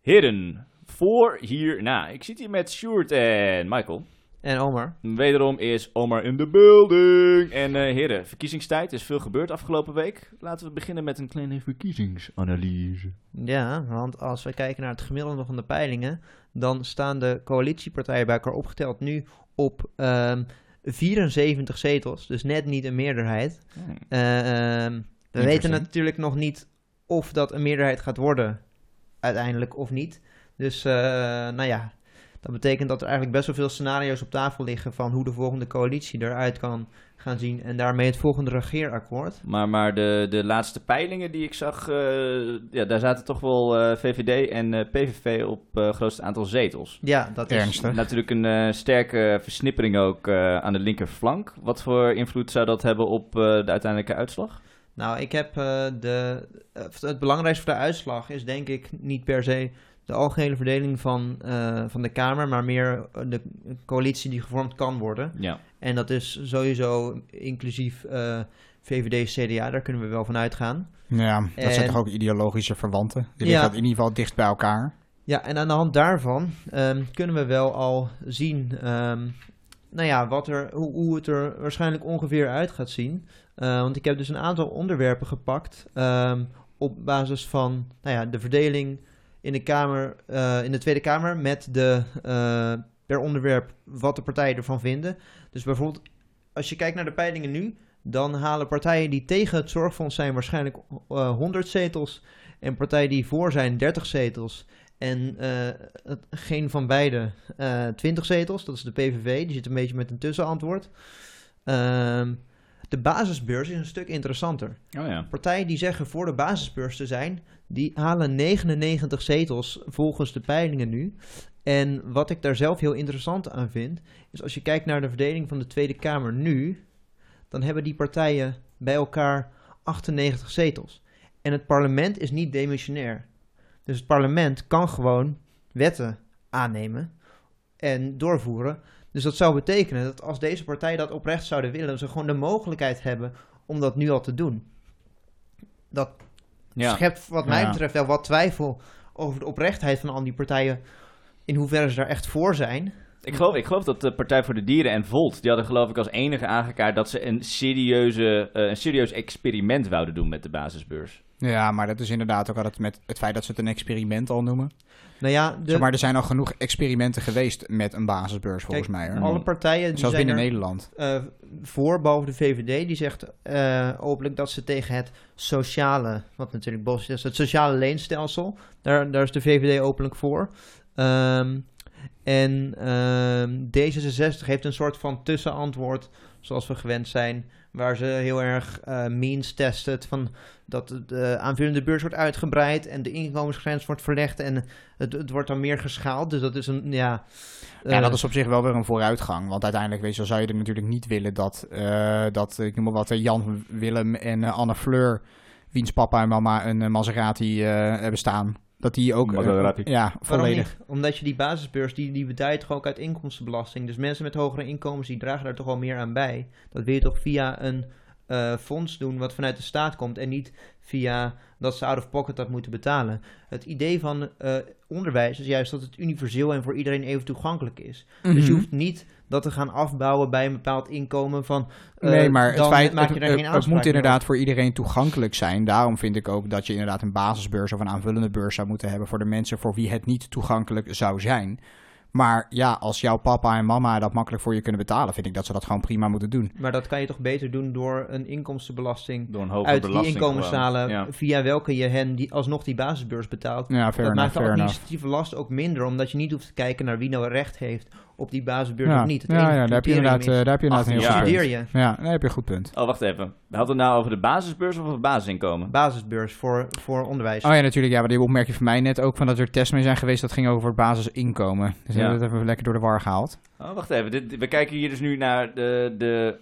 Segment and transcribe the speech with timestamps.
[0.00, 2.08] Heren, voor hierna.
[2.08, 4.06] Ik zit hier met Sjoerd en Michael.
[4.40, 4.96] En Omar.
[5.02, 7.52] Wederom is Omar in de building.
[7.52, 8.92] En eh heren, verkiezingstijd.
[8.92, 10.30] Er is veel gebeurd afgelopen week.
[10.38, 13.12] Laten we beginnen met een kleine verkiezingsanalyse.
[13.30, 16.20] Ja, want als we kijken naar het gemiddelde van de peilingen,
[16.52, 19.24] dan staan de coalitiepartijen bij elkaar opgeteld nu
[19.54, 20.42] op ehm,
[20.82, 22.26] 74 zetels.
[22.26, 23.60] Dus net niet een meerderheid.
[23.72, 23.96] Hmm.
[24.08, 26.68] Eh, ehm, we weten natuurlijk nog niet
[27.06, 28.60] of dat een meerderheid gaat worden,
[29.20, 30.20] uiteindelijk of niet.
[30.56, 30.92] Dus, eh,
[31.48, 31.92] nou ja,
[32.40, 35.32] dat betekent dat er eigenlijk best wel veel scenario's op tafel liggen van hoe de
[35.32, 37.62] volgende coalitie eruit kan gaan zien.
[37.62, 39.40] En daarmee het volgende regeerakkoord.
[39.44, 41.94] Maar, maar de, de laatste peilingen die ik zag, eh,
[42.70, 46.98] ja, daar zaten toch wel eh, VVD en eh, PVV op het grootste aantal zetels.
[47.02, 47.56] Ja, dat is...
[47.56, 47.94] Ernstig.
[47.94, 51.54] Natuurlijk een eh, sterke versnippering ook eh, aan de linkerflank.
[51.62, 54.60] Wat voor invloed zou dat hebben op eh, de uiteindelijke uitslag?
[54.94, 56.46] Nou, ik heb eh, de.
[56.72, 59.70] eh, het belangrijkste voor de uitslag is denk ik niet per se
[60.04, 63.40] de algehele verdeling van, eh, van de Kamer, maar meer de
[63.84, 65.32] coalitie die gevormd kan worden.
[65.38, 65.58] Ja.
[65.78, 68.40] En dat is sowieso inclusief eh,
[68.82, 70.90] VVD, CDA, daar kunnen we wel van uitgaan.
[71.06, 73.26] Ja, dat zijn toch ook ideologische verwanten?
[73.36, 73.52] Die Ja.
[73.60, 74.94] liggen in ieder geval dicht bij elkaar.
[75.24, 79.28] Ja, en aan de hand daarvan ehm, kunnen we wel al zien ehm,
[79.90, 83.26] nou ja, wat er, hoe, hoe het er waarschijnlijk ongeveer uit gaat zien.
[83.60, 86.44] Eh, want ik heb dus een aantal onderwerpen gepakt ehm,
[86.78, 89.00] op basis van nou ja, de verdeling
[89.40, 92.72] in de, kamer, eh, in de Tweede Kamer met de, eh,
[93.06, 95.16] per onderwerp wat de partijen ervan vinden.
[95.50, 96.02] Dus bijvoorbeeld,
[96.52, 100.34] als je kijkt naar de peilingen nu, dan halen partijen die tegen het zorgfonds zijn
[100.34, 100.76] waarschijnlijk
[101.08, 102.24] eh 100 zetels.
[102.58, 104.66] En partijen die voor zijn 30 zetels.
[104.98, 105.36] En
[106.30, 108.64] geen van beide eh 20 zetels.
[108.64, 109.44] Dat is de PVV.
[109.46, 110.90] Die zit een beetje met een tussenantwoord.
[111.64, 112.32] Ehm,
[112.90, 114.76] de basisbeurs is een stuk interessanter.
[114.98, 115.26] Oh ja.
[115.30, 120.88] Partijen die zeggen voor de basisbeurs te zijn, die halen 99 zetels volgens de peilingen
[120.88, 121.14] nu.
[121.62, 125.08] En wat ik daar zelf heel interessant aan vind, is als je kijkt naar de
[125.08, 126.84] verdeling van de Tweede Kamer nu,
[127.48, 129.52] dan hebben die partijen bij elkaar
[129.82, 131.02] 98 zetels.
[131.42, 133.26] En het parlement is niet demissionair.
[133.84, 135.38] Dus het parlement kan gewoon
[135.72, 136.18] wetten
[136.48, 137.12] aannemen
[137.76, 138.80] en doorvoeren.
[139.12, 142.32] Dus dat zou betekenen dat als deze partijen dat oprecht zouden willen, ze gewoon de
[142.34, 143.32] mogelijkheid hebben
[143.66, 144.64] om dat nu al te doen.
[145.88, 146.10] Dat
[146.72, 146.94] Ja.
[146.94, 147.70] schept wat mij Ja.
[147.70, 148.80] betreft wel wat twijfel
[149.12, 150.80] over de oprechtheid van al die partijen.
[151.44, 152.92] In hoeverre ze daar echt voor zijn.
[153.22, 155.90] Ik geloof, ik geloof dat de Partij voor de Dieren en Volt, die hadden geloof
[155.90, 160.42] ik als enige aangekaart dat ze een, serieuze, eh, een serieus experiment wouden doen met
[160.42, 161.22] de basisbeurs.
[161.40, 164.30] Ja, maar dat is inderdaad ook altijd met het feit dat ze het een experiment
[164.30, 164.70] al noemen.
[165.18, 168.86] Nou ja, de, Zeg maar er zijn al genoeg experimenten geweest met een basisbeurs, volgens
[168.88, 169.18] Kijk, mij.
[169.18, 169.28] Hoor.
[169.28, 170.90] alle partijen die Zelfs zijn binnen er, Nederland.
[170.96, 171.16] eh,
[171.62, 176.84] voor, behalve de VVD, die zegt eh, openlijk dat ze tegen het sociale, wat natuurlijk
[176.84, 180.50] bos is, het sociale leenstelsel, daar, daar is de VVD openlijk voor.
[180.94, 181.58] Ehm,
[182.22, 186.10] en ehm, D66 heeft een soort van tussenantwoord,
[186.40, 190.28] zoals we gewend zijn, waar ze heel erg eh means testen, van
[190.64, 194.64] dat de aanvullende beurs wordt uitgebreid en de inkomensgrens wordt verlegd en
[194.98, 196.30] het, het wordt dan meer geschaald.
[196.30, 197.24] Dus dat is een, ja...
[197.84, 199.48] Ja, eh, dat is op zich wel weer een vooruitgang.
[199.48, 202.84] Want uiteindelijk, weet je, zou je er natuurlijk niet willen dat, eh, dat ik noem
[202.84, 205.20] maar wat, eh, Jan, Willem en eh, Anne Fleur,
[205.70, 207.70] wiens papa en mama een eh, Maserati eh,
[208.00, 209.32] hebben staan, dat die ook...
[209.32, 210.78] eh, ja, volledig.
[210.78, 210.88] niet?
[210.88, 213.86] Omdat je die basisbeurs, die, die betaal je toch ook uit inkomstenbelasting.
[213.86, 216.48] Dus mensen met hogere inkomens, die dragen daar toch wel meer aan bij.
[216.72, 217.84] Dat wil je toch via een
[218.26, 220.18] eh, fonds doen wat vanuit de staat komt.
[220.18, 223.22] En niet via dat ze out of pocket dat moeten betalen.
[223.48, 224.54] Het idee van eh,
[224.86, 228.06] onderwijs is juist dat het universeel en voor iedereen even toegankelijk is.
[228.22, 228.52] Dus je Mhm.
[228.52, 231.68] hoeft niet dat te gaan afbouwen bij een bepaald inkomen van...
[231.98, 234.24] eh, Nee, maar het feit, maak het, je er het- geen het aanspraak moet inderdaad
[234.24, 235.64] voor iedereen toegankelijk zijn.
[235.64, 238.90] Daarom vind ik ook dat je inderdaad een basisbeurs of een aanvullende beurs zou moeten
[238.90, 241.60] hebben voor de mensen voor wie het niet toegankelijk zou zijn.
[242.10, 245.34] Maar ja, als jouw papa en mama dat makkelijk voor je kunnen betalen, vind ik
[245.34, 246.52] dat ze dat gewoon prima moeten doen.
[246.58, 249.90] Maar dat kan je toch beter doen door een inkomstenbelasting Door een hogere uit die
[249.90, 251.04] belasting inkomenszalen gewoon.
[251.06, 251.12] Ja.
[251.12, 253.68] via welke je hen die, alsnog die basisbeurs betaalt.
[253.68, 254.52] Ja, fair dat enough, maakt de enough.
[254.52, 257.88] administratieve last ook minder, omdat je niet hoeft te kijken naar wie nou recht heeft
[258.20, 259.22] op die basisbeurs Ja, of niet.
[259.22, 261.22] Het ja, ja, daar heb je inderdaad, eh, daar heb je inderdaad een heel goed
[261.22, 261.50] punt.
[261.72, 262.70] je Ja, daar heb je een goed punt.
[262.74, 263.32] Oh, wacht even.
[263.46, 265.70] We hadden het nou over de basisbeurs of over het basisinkomen?
[265.70, 267.44] basisbeurs voor, voor onderwijs.
[267.44, 267.92] Oh ja, natuurlijk.
[267.94, 270.20] Ja, maar die opmerking van mij net ook van dat er tests mee zijn geweest.
[270.20, 271.74] Dat ging over het basisinkomen.
[271.86, 272.10] Dus Ja.
[272.10, 273.38] dat hebben we lekker door de war gehaald.
[273.58, 274.10] Oh, wacht even.
[274.10, 276.36] Dit, we kijken hier dus nu naar de, de,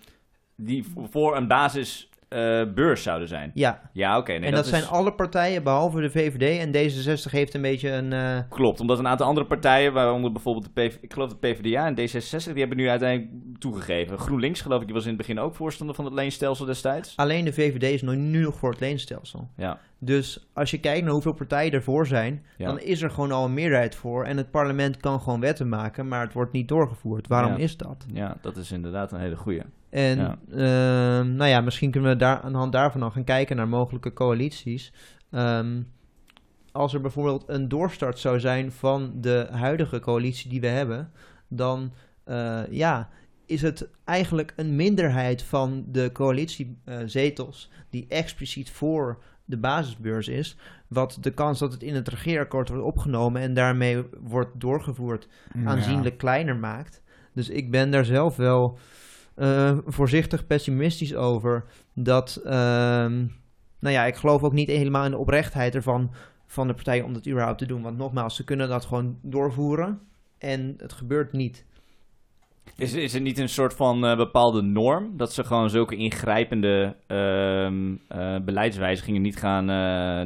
[0.56, 3.50] die voor een basis eh, beurs zouden zijn.
[3.54, 4.32] Ja, Ja, oké.
[4.32, 6.58] nee, en dat, is- zijn alle partijen behalve de VVD.
[6.58, 8.12] En D66 heeft een beetje een...
[8.12, 11.86] eh, Klopt, omdat een aantal andere partijen, waaronder bijvoorbeeld de PV, ik geloof de PvdA
[11.86, 14.19] en D66, die hebben nu uiteindelijk toegegeven.
[14.19, 17.16] GroenLinks geloof ik, die was in het begin ook voorstander van het leenstelsel destijds.
[17.16, 19.48] alleen de VVD is nog, nu nog voor het leenstelsel.
[19.56, 22.66] Ja, Dus als je kijkt naar hoeveel partijen ervoor zijn, Ja.
[22.66, 24.25] dan is er gewoon al een meerderheid voor.
[24.25, 27.26] En het parlement kan gewoon wetten maken, maar het wordt niet doorgevoerd.
[27.28, 27.58] Waarom Ja.
[27.58, 28.06] is dat?
[28.12, 29.62] ja, dat is inderdaad een hele goeie.
[29.90, 30.38] En Ja.
[30.50, 33.69] ehm, nou ja, misschien kunnen we daar aan de hand daarvan al gaan kijken naar
[33.69, 34.93] mogelijke coalities.
[35.31, 35.82] Ehm,
[36.73, 41.11] als er bijvoorbeeld een doorstart zou zijn van de huidige coalitie die we hebben,
[41.49, 41.93] dan
[42.25, 43.08] eh, ja,
[43.46, 50.56] is het eigenlijk een minderheid van de coalitiezetels die expliciet voor de basisbeurs is,
[50.88, 55.29] wat de kans dat het in het regeerakkoord wordt opgenomen en daarmee wordt doorgevoerd
[55.64, 57.02] aanzienlijk kleiner maakt.
[57.32, 58.79] Dus ik ben daar zelf wel
[59.38, 61.64] eh, voorzichtig pessimistisch over.
[61.94, 63.17] Dat, ehm,
[63.81, 66.11] nou ja, ik geloof ook niet helemaal in de oprechtheid ervan
[66.46, 67.82] van de partijen om dat überhaupt te doen.
[67.82, 70.00] Want nogmaals, ze kunnen dat gewoon doorvoeren
[70.38, 71.67] en het gebeurt niet.
[72.76, 76.96] Is, is er niet een soort van eh, bepaalde norm dat ze gewoon zulke ingrijpende
[77.06, 79.64] ehm, eh, beleidswijzigingen niet, gaan,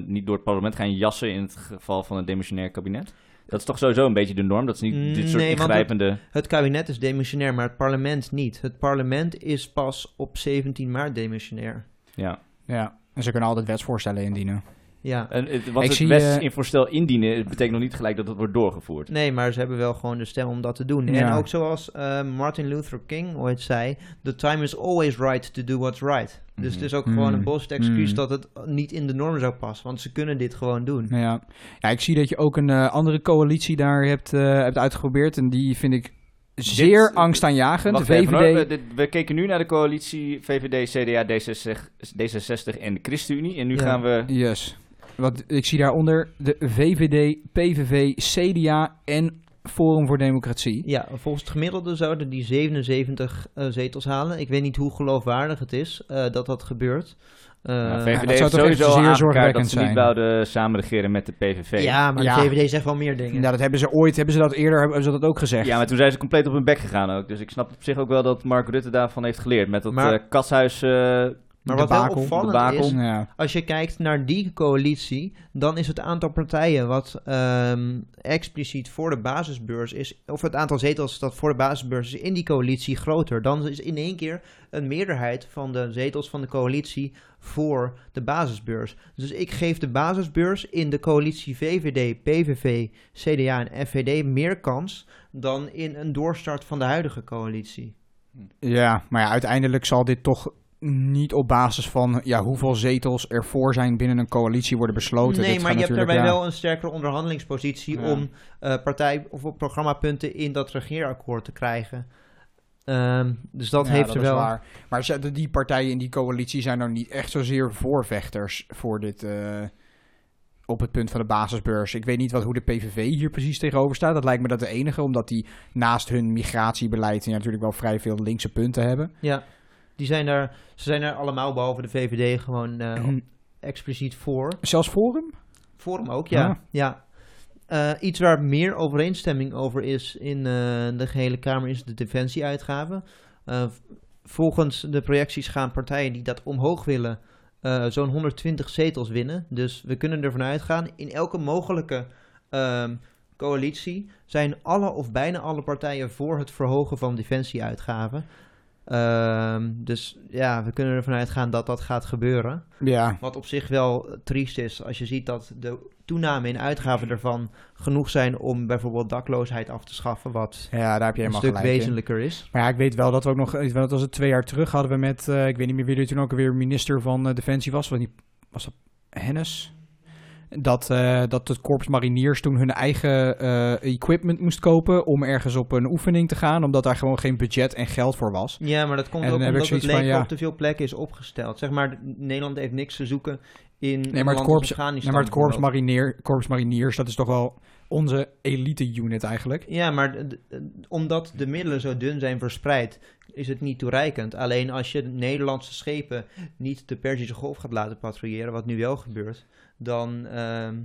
[0.06, 3.14] niet door het parlement gaan jassen in het geval van een demissionair kabinet?
[3.52, 5.68] Dat is toch sowieso een beetje de norm, dat ze niet dit soort Nee, want
[5.68, 6.18] ingrijpende...
[6.30, 8.60] Het kabinet is demissionair, maar het parlement niet.
[8.60, 11.86] Het parlement is pas op 17 maart demissionair.
[12.14, 12.38] Ja.
[12.66, 14.62] Ja, en ze kunnen altijd wetsvoorstellen indienen.
[15.02, 15.26] Ja.
[15.30, 17.94] En het, wat Ik het zie, West eh, in voorstel indienen, het betekent nog niet
[17.94, 19.08] gelijk dat het wordt doorgevoerd.
[19.08, 21.08] Nee, maar ze hebben wel gewoon de stem om dat te doen.
[21.08, 25.64] En ook zoals eh, Martin Luther King ooit zei: The time is always right to
[25.64, 26.42] do what's right.
[26.56, 26.74] Dus Mhm.
[26.74, 27.44] het is ook gewoon een Mm.
[27.44, 28.14] bullshit excuus Mm.
[28.16, 29.86] dat het niet in de norm zou passen.
[29.86, 31.06] Want ze kunnen dit gewoon doen.
[31.10, 31.42] Ja.
[31.80, 35.36] ja, ik zie dat je ook een eh, andere coalitie daar hebt, eh, hebt uitgeprobeerd.
[35.36, 36.12] En die vind ik
[36.54, 37.94] zeer Dit- angstaanjagend.
[37.94, 38.54] Wacht de even, VVD.
[38.54, 43.56] We, dit- we keken nu naar de coalitie VVD, CDA, D66, D66 en de ChristenUnie.
[43.56, 43.82] En nu Ja.
[43.82, 44.24] gaan we...
[44.26, 44.76] Yes.
[45.14, 50.82] Wat, ik zie daaronder de VVD, PVV, CDA en Forum voor Democratie.
[50.86, 54.40] Ja, volgens het gemiddelde zouden die 77 eh, zetels halen.
[54.40, 57.16] Ik weet niet hoe geloofwaardig het is eh, dat dat gebeurt.
[57.62, 59.96] Eh, Nou, dat VVD zou heeft toch sowieso zeer aangekaart dat zorgwekkend ze niet zijn.
[59.96, 61.82] wouden samenregeren met de PVV.
[61.82, 62.34] ja, maar Ja.
[62.36, 63.42] de VVD zegt wel meer dingen.
[63.42, 65.66] Ja, dat hebben ze ooit, hebben ze dat eerder, hebben ze dat ook gezegd.
[65.66, 67.28] Ja, maar toen zijn ze compleet op hun bek gegaan ook.
[67.28, 69.68] Dus ik snap op zich ook wel dat Mark Rutte daarvan heeft geleerd.
[69.68, 70.82] Met dat Maar- eh, kashuis...
[70.82, 71.26] eh,
[71.62, 72.84] maar wat wel debakel, opvallend debakel.
[72.84, 73.28] is, Ja.
[73.36, 79.10] Als je kijkt naar die coalitie, dan is het aantal partijen wat ehm, expliciet voor
[79.10, 82.96] de basisbeurs is, of het aantal zetels dat voor de basisbeurs is in die coalitie
[82.96, 83.42] groter.
[83.42, 88.22] Dan is in één keer een meerderheid van de zetels van de coalitie voor de
[88.22, 88.96] basisbeurs.
[89.14, 95.06] Dus ik geef de basisbeurs in de coalitie VVD, PVV, CDA en FVD meer kans
[95.30, 97.94] dan in een doorstart van de huidige coalitie.
[98.58, 100.52] ja, maar ja, uiteindelijk zal dit toch
[100.84, 105.42] niet op basis van ja, hoeveel zetels er voor zijn binnen een coalitie worden besloten.
[105.42, 106.22] Nee, Dit maar je hebt daarbij ja.
[106.22, 108.10] wel een sterkere onderhandelingspositie Ja.
[108.12, 108.30] om
[108.60, 112.06] eh, partij- of op programmapunten in dat regeerakkoord te krijgen.
[112.84, 114.34] Ehm, dus dat Ja, heeft dat er wel.
[114.34, 114.64] waar.
[114.88, 119.22] Maar die partijen in die coalitie zijn nou niet echt zozeer voorvechters voor dit.
[119.22, 119.60] eh,
[120.66, 121.94] op het punt van de basisbeurs.
[121.94, 124.14] Ik weet niet wat, hoe de PVV hier precies tegenover staat.
[124.14, 128.18] Dat lijkt me dat de enige, omdat die naast hun migratiebeleid natuurlijk wel vrij veel
[128.22, 129.12] linkse punten hebben.
[129.20, 129.44] Ja,
[130.02, 133.08] die zijn er, ze zijn er allemaal behalve de VVD gewoon eh,
[133.60, 134.52] expliciet voor.
[134.60, 135.32] Zelfs Forum?
[135.76, 136.48] Forum ook, ja.
[136.48, 136.56] Ah.
[136.70, 137.04] ja.
[137.66, 140.42] Eh, iets waar meer overeenstemming over is in eh,
[140.98, 143.04] de gehele Kamer is de defensieuitgaven.
[144.24, 147.18] Volgens de projecties gaan partijen die dat omhoog willen
[147.88, 149.46] zo'n 120 zetels winnen.
[149.48, 152.06] Dus we kunnen ervan uitgaan, in elke mogelijke
[152.50, 152.94] ehm,
[153.36, 158.24] coalitie zijn alle of bijna alle partijen voor het verhogen van defensieuitgaven.
[158.84, 162.64] Ehm, dus ja, we kunnen ervan uitgaan dat dat gaat gebeuren.
[162.78, 167.08] Ja, Wat op zich wel triest is als je ziet dat de toename in uitgaven
[167.10, 171.32] ervan genoeg zijn om bijvoorbeeld dakloosheid af te schaffen, wat ja daar heb je een
[171.32, 171.62] stuk in.
[171.62, 172.48] wezenlijker is.
[172.52, 174.70] Maar ja, ik weet wel dat we ook nog, dat was het twee jaar terug,
[174.70, 177.28] hadden we met, eh, ik weet niet meer wie er toen ook weer minister van
[177.28, 178.14] eh, Defensie was, was, die,
[178.50, 178.74] was dat
[179.10, 179.71] Hennis?
[180.58, 185.56] Dat, eh, dat het korps mariniers toen hun eigen eh, equipment moest kopen om ergens
[185.56, 188.56] op een oefening te gaan, omdat daar gewoon geen budget en geld voor was.
[188.60, 190.20] Ja, maar dat komt En ook heb omdat het leger ja.
[190.20, 191.58] op te veel plekken is opgesteld.
[191.58, 193.40] Zeg maar, Nederland heeft niks te zoeken
[193.78, 197.26] in Nee, maar het korps, nee, maar het korps, marinier, korps mariniers, dat is toch
[197.26, 199.64] wel onze elite unit eigenlijk.
[199.68, 200.26] Ja, maar
[200.88, 203.00] omdat de middelen zo dun zijn verspreid,
[203.32, 204.34] is het niet toereikend.
[204.34, 206.24] Alleen als je Nederlandse schepen
[206.56, 209.46] niet de Perzische Golf gaat laten patrouilleren, wat nu wel gebeurt,
[209.82, 210.80] dan ehm,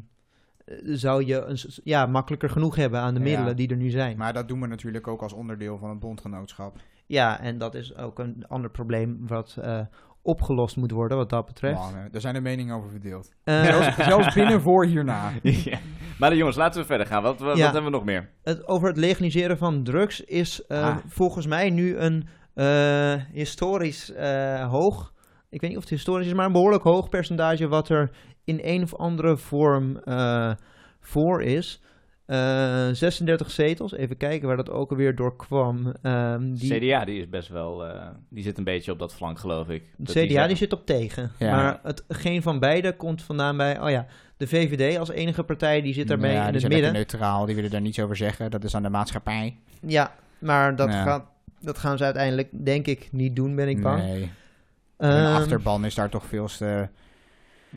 [0.83, 3.25] zou je een, ja, makkelijker genoeg hebben aan de Ja.
[3.25, 4.17] middelen die er nu zijn.
[4.17, 6.75] Maar dat doen we natuurlijk ook als onderdeel van het bondgenootschap.
[7.05, 9.79] Ja, en dat is ook een ander probleem wat eh,
[10.21, 11.79] opgelost moet worden wat dat betreft.
[11.79, 13.31] Man, daar zijn de meningen over verdeeld.
[13.43, 15.31] Eh, Zelfs, zelfs binnen voor hierna.
[15.41, 15.77] Ja.
[16.19, 17.23] Maar jongens, laten we verder gaan.
[17.23, 17.63] Wat, wat, Ja.
[17.63, 18.29] wat hebben we nog meer?
[18.43, 20.97] het, over het legaliseren van drugs is eh, Ah.
[21.07, 25.13] volgens mij nu een eh, historisch eh, hoog,
[25.49, 28.11] ik weet niet of het historisch is, maar een behoorlijk hoog percentage wat er
[28.47, 30.51] in een of andere vorm eh,
[30.99, 31.81] voor is.
[32.25, 35.93] Eh, 36 zetels, even kijken waar dat ook alweer door kwam.
[36.01, 37.85] Ehm, die, CDA, die is best wel...
[37.85, 39.83] eh, die zit een beetje op dat flank, geloof ik.
[40.03, 41.31] CDA die zeggen- zit op tegen.
[41.39, 41.55] Ja.
[41.55, 44.05] Maar het, geen van beide komt vandaan bij, oh ja,
[44.37, 46.93] de VVD als enige partij die zit daarmee Ja, in die het zijn midden.
[46.93, 48.51] neutraal, die willen daar niets over zeggen.
[48.51, 49.57] Dat is aan de maatschappij.
[49.81, 51.03] Ja, maar dat, Ja.
[51.03, 51.25] gaat,
[51.61, 54.03] dat gaan ze uiteindelijk denk ik niet doen, ben ik bang.
[54.03, 54.31] Nee,
[54.97, 56.87] hun achterban is daar toch veel te...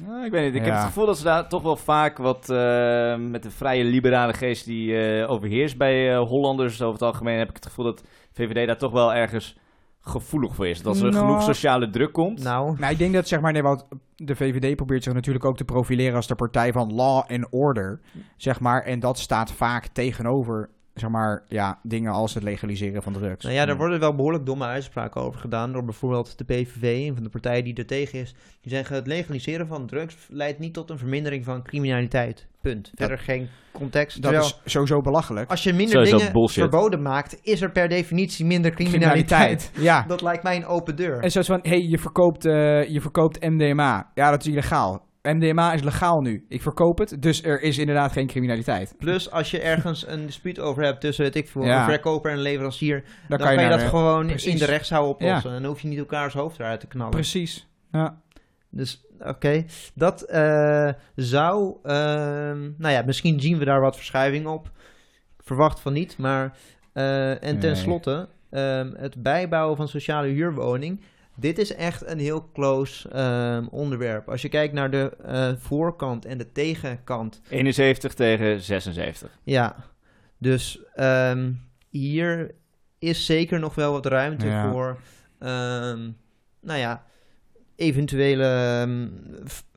[0.06, 0.54] Nou, ik weet niet.
[0.54, 3.84] Ik heb het gevoel dat ze daar toch wel vaak wat eh, met de vrije
[3.84, 7.84] liberale geest die eh, overheerst bij eh, Hollanders over het algemeen, heb ik het gevoel
[7.84, 9.58] dat VVD daar toch wel ergens
[10.00, 10.78] gevoelig voor is.
[10.78, 11.26] Dat als er Nou.
[11.26, 12.42] genoeg sociale druk komt.
[12.42, 15.56] nou, Nou, ik denk dat zeg maar, nee, want de VVD probeert zich natuurlijk ook
[15.56, 18.00] te profileren als de partij van law and order,
[18.36, 18.82] zeg maar.
[18.82, 23.44] En dat staat vaak tegenover, zeg maar, ja, dingen als het legaliseren van drugs.
[23.44, 27.14] nou ja, daar worden wel behoorlijk domme uitspraken over gedaan door bijvoorbeeld de PVV, een
[27.14, 28.34] van de partijen die er tegen is.
[28.60, 32.48] Die zeggen het legaliseren van drugs leidt niet tot een vermindering van criminaliteit.
[32.60, 32.90] Punt.
[32.94, 34.22] Verder geen context.
[34.22, 35.50] Dat Terwijl, is sowieso belachelijk.
[35.50, 36.62] als je minder Sowieso dingen bullshit.
[36.62, 39.70] verboden maakt, is er per definitie minder criminaliteit.
[39.74, 40.04] Ja.
[40.08, 41.18] Dat lijkt mij een open deur.
[41.22, 44.10] En zoals van, hé, hey, je, verkoopt, eh, je verkoopt MDMA.
[44.14, 45.08] Ja, dat is illegaal.
[45.22, 46.44] MDMA is legaal nu.
[46.48, 48.94] Ik verkoop het, dus er is inderdaad geen criminaliteit.
[48.98, 51.78] Plus, als je ergens een dispuut over hebt tussen weet ik veel, Ja.
[51.84, 54.52] een verkoper en een leverancier, Dan, dan, kan je, dat gewoon precies.
[54.52, 55.50] in de rechtszaal oplossen.
[55.54, 57.10] En dan hoef je niet elkaars hoofd eruit te knallen.
[57.10, 57.68] Precies.
[57.92, 58.20] Ja.
[58.70, 64.66] Dus oké, dat eh, zou, ehm, nou ja, misschien zien we daar wat verschuiving op.
[65.38, 66.56] Ik verwacht van niet, maar
[66.92, 67.58] eh, en Nee.
[67.58, 71.00] tenslotte ehm, het bijbouwen van sociale huurwoning.
[71.40, 74.28] Dit is echt een heel close ehm, onderwerp.
[74.28, 79.38] Als je kijkt naar de eh, voorkant en de tegenkant, 71 tegen 76.
[79.42, 79.76] ja.
[80.38, 81.52] Dus ehm,
[81.90, 82.54] hier
[82.98, 84.70] is zeker nog wel wat ruimte Ja.
[84.70, 85.00] voor,
[85.38, 86.10] ehm,
[86.60, 87.04] nou ja,
[87.76, 89.08] eventuele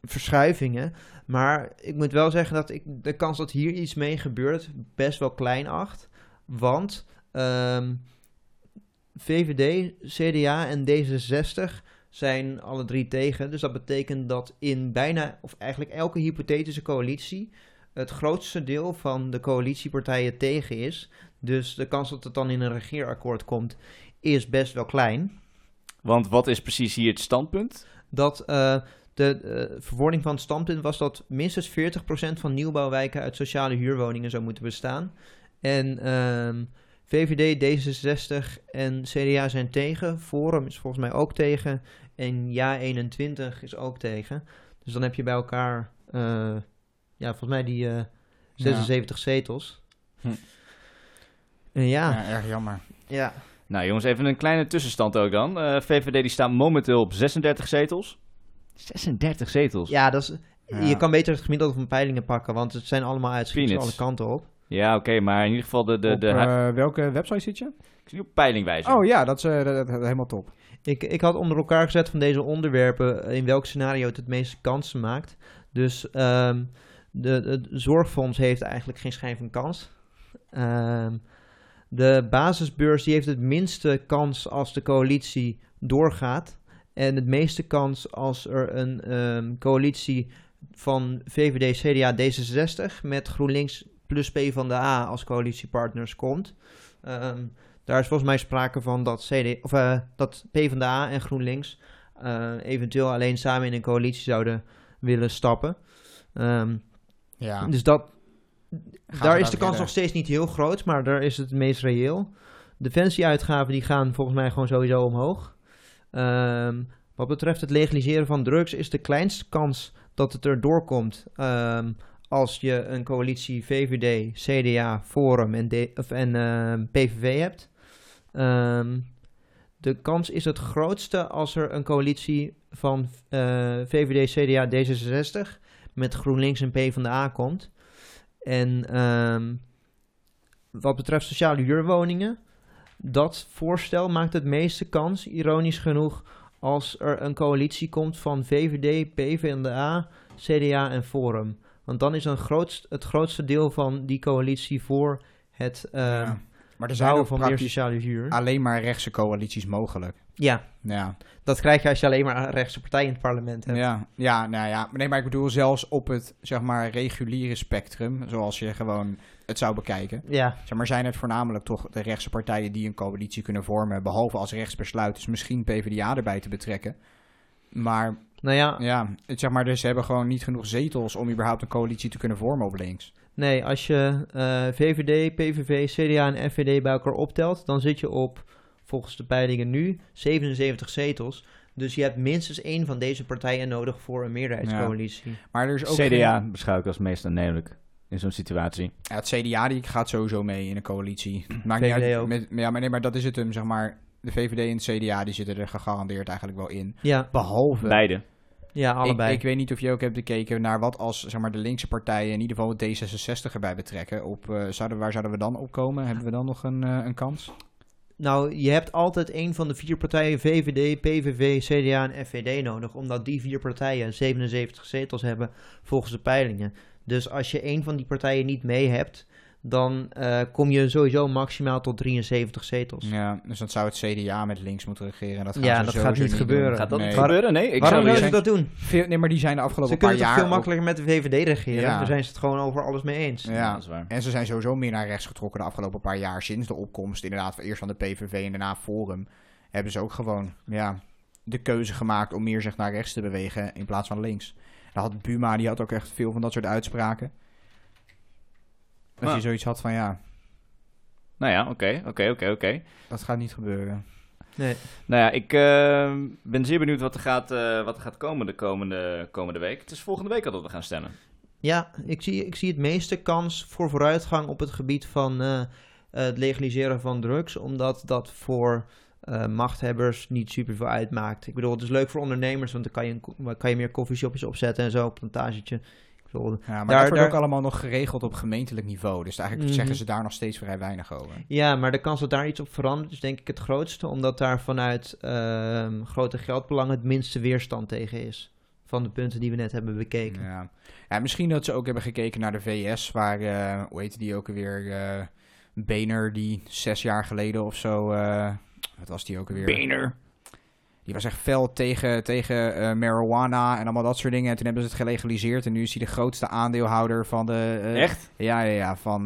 [0.02, 0.94] verschuivingen.
[1.26, 5.20] Maar ik moet wel zeggen dat ik de kans dat hier iets mee gebeurt best
[5.20, 6.10] wel klein acht.
[6.46, 7.94] Want ehm,
[9.16, 13.52] VVD, CDA en D66 zijn alle drie tegen.
[13.52, 17.50] Dus dat betekent dat in bijna, of eigenlijk elke hypothetische coalitie,
[17.94, 21.10] het grootste deel van de coalitiepartijen tegen is.
[21.40, 23.78] Dus de kans dat het dan in een regeerakkoord komt,
[24.20, 25.42] is best wel klein.
[26.02, 27.88] Want wat is precies hier het standpunt?
[28.10, 28.82] Dat eh,
[29.14, 31.74] de eh, verwoording van het standpunt was dat minstens 40%
[32.34, 35.14] van nieuwbouwwijken uit sociale huurwoningen zou moeten bestaan.
[35.62, 36.64] En ehm,
[37.14, 40.20] VVD, D66 en CDA zijn tegen.
[40.20, 41.82] Forum is volgens mij ook tegen.
[42.16, 44.44] En Ja21 is ook tegen.
[44.84, 46.56] Dus dan heb je bij elkaar, eh,
[47.18, 48.02] ja, volgens mij die eh,
[48.56, 49.82] 76 zetels.
[50.22, 50.28] Hm.
[51.72, 52.80] En ja, Ja, erg jammer.
[53.08, 53.34] ja.
[53.68, 55.60] Nou jongens, even een kleine tussenstand ook dan.
[55.60, 58.20] Eh, VVD die staat momenteel op 36 zetels.
[58.76, 59.90] 36 zetels?
[59.90, 60.32] ja, dat is,
[60.68, 60.80] Ja.
[60.80, 64.28] je kan beter het gemiddelde van peilingen pakken, want het zijn allemaal uitschieters alle kanten
[64.28, 64.46] op.
[64.74, 66.00] Ja, oké, maar in ieder geval de...
[66.00, 67.72] de, Op, de eh, welke website zit je?
[68.04, 68.90] ik zie op peilingwijze.
[68.96, 70.52] Oh ja, dat is eh, dat- dat- helemaal top.
[70.84, 74.58] Ik, ik had onder elkaar gezet van deze onderwerpen in welk scenario het het meeste
[74.62, 75.38] kansen maakt.
[75.72, 76.64] Dus ehm,
[77.12, 79.92] de, het zorgfonds heeft eigenlijk geen schijn van kans.
[80.52, 81.14] Ehm,
[81.88, 86.58] de basisbeurs die heeft het minste kans als de coalitie doorgaat.
[86.94, 90.28] En het meeste kans als er een ehm, coalitie
[90.72, 96.54] van VVD, CDA, D66 met GroenLinks plus P van de A als coalitiepartners komt.
[97.02, 97.46] Ehm,
[97.84, 101.80] daar is volgens mij sprake van dat, CD, of, eh, dat PvdA en GroenLinks
[102.22, 104.64] eh, eventueel alleen samen in een coalitie zouden
[105.00, 105.78] willen stappen.
[106.34, 106.76] Ehm,
[107.38, 107.66] Ja.
[107.66, 108.12] Dus dat,
[109.22, 112.32] daar is de kans nog steeds niet heel groot, maar daar is het meest reëel.
[112.78, 115.56] Defensieuitgaven die gaan volgens mij gewoon sowieso omhoog.
[116.12, 116.84] Ehm,
[117.16, 121.26] wat betreft het legaliseren van drugs is de kleinste kans dat het er doorkomt
[122.28, 127.70] als je een coalitie VVD, CDA, Forum en, of, en ehm, PVV hebt.
[128.32, 129.00] Ehm,
[129.78, 133.10] de kans is het grootste als er een coalitie van
[133.86, 135.60] VVD, CDA, D66
[135.94, 137.72] met GroenLinks en PvdA komt.
[138.42, 139.54] En ehm,
[140.72, 142.40] wat betreft sociale huurwoningen,
[142.98, 146.24] dat voorstel maakt het meeste kans, ironisch genoeg,
[146.60, 151.58] als er een coalitie komt van VVD, PvdA, CDA en Forum.
[151.84, 155.22] Want dan is een grootst, het grootste deel van die coalitie voor
[155.52, 156.42] het ehm Ja.
[156.78, 158.30] Maar er zijn bouwen van meer sociale huur.
[158.30, 160.18] alleen maar rechtse coalities mogelijk.
[160.34, 163.66] Ja, Ja, dat krijg je als je alleen maar een rechtse partij in het parlement
[163.66, 163.78] hebt.
[163.78, 164.90] ja, ja, nou ja.
[164.92, 169.58] Nee, maar ik bedoel zelfs op het, zeg maar, reguliere spectrum, zoals je gewoon het
[169.58, 170.24] zou bekijken.
[170.28, 174.04] Ja, Zeg maar, zijn het voornamelijk toch de rechtse partijen die een coalitie kunnen vormen,
[174.04, 176.96] behalve als rechtsbesluit is misschien PvdA erbij te betrekken.
[177.70, 181.30] Maar nou ja, ja, het, zeg maar, dus ze hebben gewoon niet genoeg zetels om
[181.30, 183.14] überhaupt een coalitie te kunnen vormen op links.
[183.34, 188.10] nee, als je eh, VVD, PVV, CDA en FVD bij elkaar optelt, dan zit je
[188.10, 188.44] op,
[188.84, 191.46] volgens de peilingen nu, 77 zetels.
[191.76, 195.38] Dus je hebt minstens één van deze partijen nodig voor een meerderheidscoalitie.
[195.52, 197.78] Maar er is ook CDA geen- beschouw ik als meest aannemelijk
[198.10, 198.92] in zo'n situatie.
[199.02, 201.46] Ja, het CDA die gaat sowieso mee in een coalitie.
[201.64, 202.16] Maakt niet VVD uit.
[202.18, 202.28] ook.
[202.28, 203.98] Met, ja, maar nee, maar dat is het hem, zeg maar.
[204.22, 206.96] De VVD en het CDA die zitten er gegarandeerd eigenlijk wel in.
[207.02, 207.88] Ja, Behalve.
[207.88, 208.22] Beide.
[208.74, 209.32] Ja allebei.
[209.32, 211.58] Ik, ik weet niet of je ook hebt gekeken naar wat als zeg maar, de
[211.58, 214.26] linkse partijen, in ieder geval D66 erbij betrekken.
[214.26, 216.06] Op, eh, zouden, waar zouden we dan op komen?
[216.06, 217.52] Hebben we dan nog een, eh, een kans?
[218.16, 222.94] Nou, je hebt altijd een van de vier partijen, VVD, PVV, CDA en FVD nodig,
[222.96, 225.50] omdat die vier partijen 77 zetels hebben
[225.84, 226.74] volgens de peilingen.
[227.04, 229.26] Dus als je één van die partijen niet mee hebt,
[229.66, 233.06] dan eh, kom je sowieso maximaal tot 73 zetels.
[233.10, 235.46] Ja, dus dan zou het CDA met links moeten regeren.
[235.46, 236.68] Dat gaan Ja, ze dat gaat niet gebeuren.
[236.68, 236.78] doen.
[236.78, 237.08] Gaat dat Nee.
[237.08, 237.54] niet gebeuren?
[237.54, 238.70] Nee, ik Waarom zou zouden ze dat doen?
[238.74, 240.46] Veel, nee, maar die zijn de afgelopen Ze kunnen paar toch jaar...
[240.46, 241.82] veel makkelijker met de VVD regeren?
[241.82, 241.98] Ja.
[241.98, 243.44] Daar zijn ze het gewoon over alles mee eens.
[243.44, 243.52] Ja.
[243.54, 244.06] Ja, dat is waar.
[244.08, 246.42] En ze zijn sowieso meer naar rechts getrokken de afgelopen paar jaar.
[246.42, 249.28] Sinds de opkomst inderdaad eerst van de PVV en daarna Forum.
[249.72, 251.00] Hebben ze ook gewoon ja,
[251.44, 254.56] de keuze gemaakt om meer zich naar rechts te bewegen in plaats van links.
[254.94, 257.32] Daar had Buma, die had ook echt veel van dat soort uitspraken.
[259.20, 260.20] Als je zoiets had van ja,
[261.38, 262.82] Nou ja, oké, oké, oké, oké.
[263.08, 264.06] dat gaat niet gebeuren.
[264.56, 264.76] Nee.
[265.06, 268.46] Nou ja, ik eh, ben zeer benieuwd wat er gaat, eh, wat er gaat komen
[268.46, 269.80] de komende, komende week.
[269.80, 271.12] Het is volgende week al dat we gaan stemmen.
[271.60, 275.62] Ja, ik zie, ik zie het meeste kans voor vooruitgang op het gebied van eh,
[276.12, 278.86] het legaliseren van drugs, omdat dat voor
[279.20, 281.48] eh, machthebbers niet super veel uitmaakt.
[281.48, 283.20] Ik bedoel, het is leuk voor ondernemers, want dan kan je,
[283.58, 285.80] kan je meer koffieshopjes opzetten en zo, op een plantagetje.
[286.34, 289.24] Ja, maar Daar- dat wordt daar- ook allemaal nog geregeld op gemeentelijk niveau.
[289.24, 289.80] Dus eigenlijk Mhm.
[289.80, 291.36] zeggen ze daar nog steeds vrij weinig over.
[291.48, 294.38] Ja, maar de kans dat daar iets op verandert is denk ik het grootste, omdat
[294.38, 298.54] daar vanuit ehm, grote geldbelangen het minste weerstand tegen is.
[298.86, 300.42] Van de punten die we net hebben bekeken.
[300.44, 300.70] Ja.
[301.10, 304.36] ja, misschien dat ze ook hebben gekeken naar de VS, waar, eh, hoe heette die
[304.36, 305.22] ook alweer, eh
[305.76, 308.52] Boehner, die zes jaar geleden of zo, eh,
[308.98, 309.66] wat was die ook alweer?
[309.66, 310.16] Bener.
[311.06, 314.50] Die was echt fel tegen, tegen eh, marijuana en allemaal dat soort dingen.
[314.50, 317.80] En toen hebben ze het gelegaliseerd en nu is hij de grootste aandeelhouder van de...
[317.84, 318.32] eh, Echt?
[318.38, 319.26] Ja, ja, ja, van...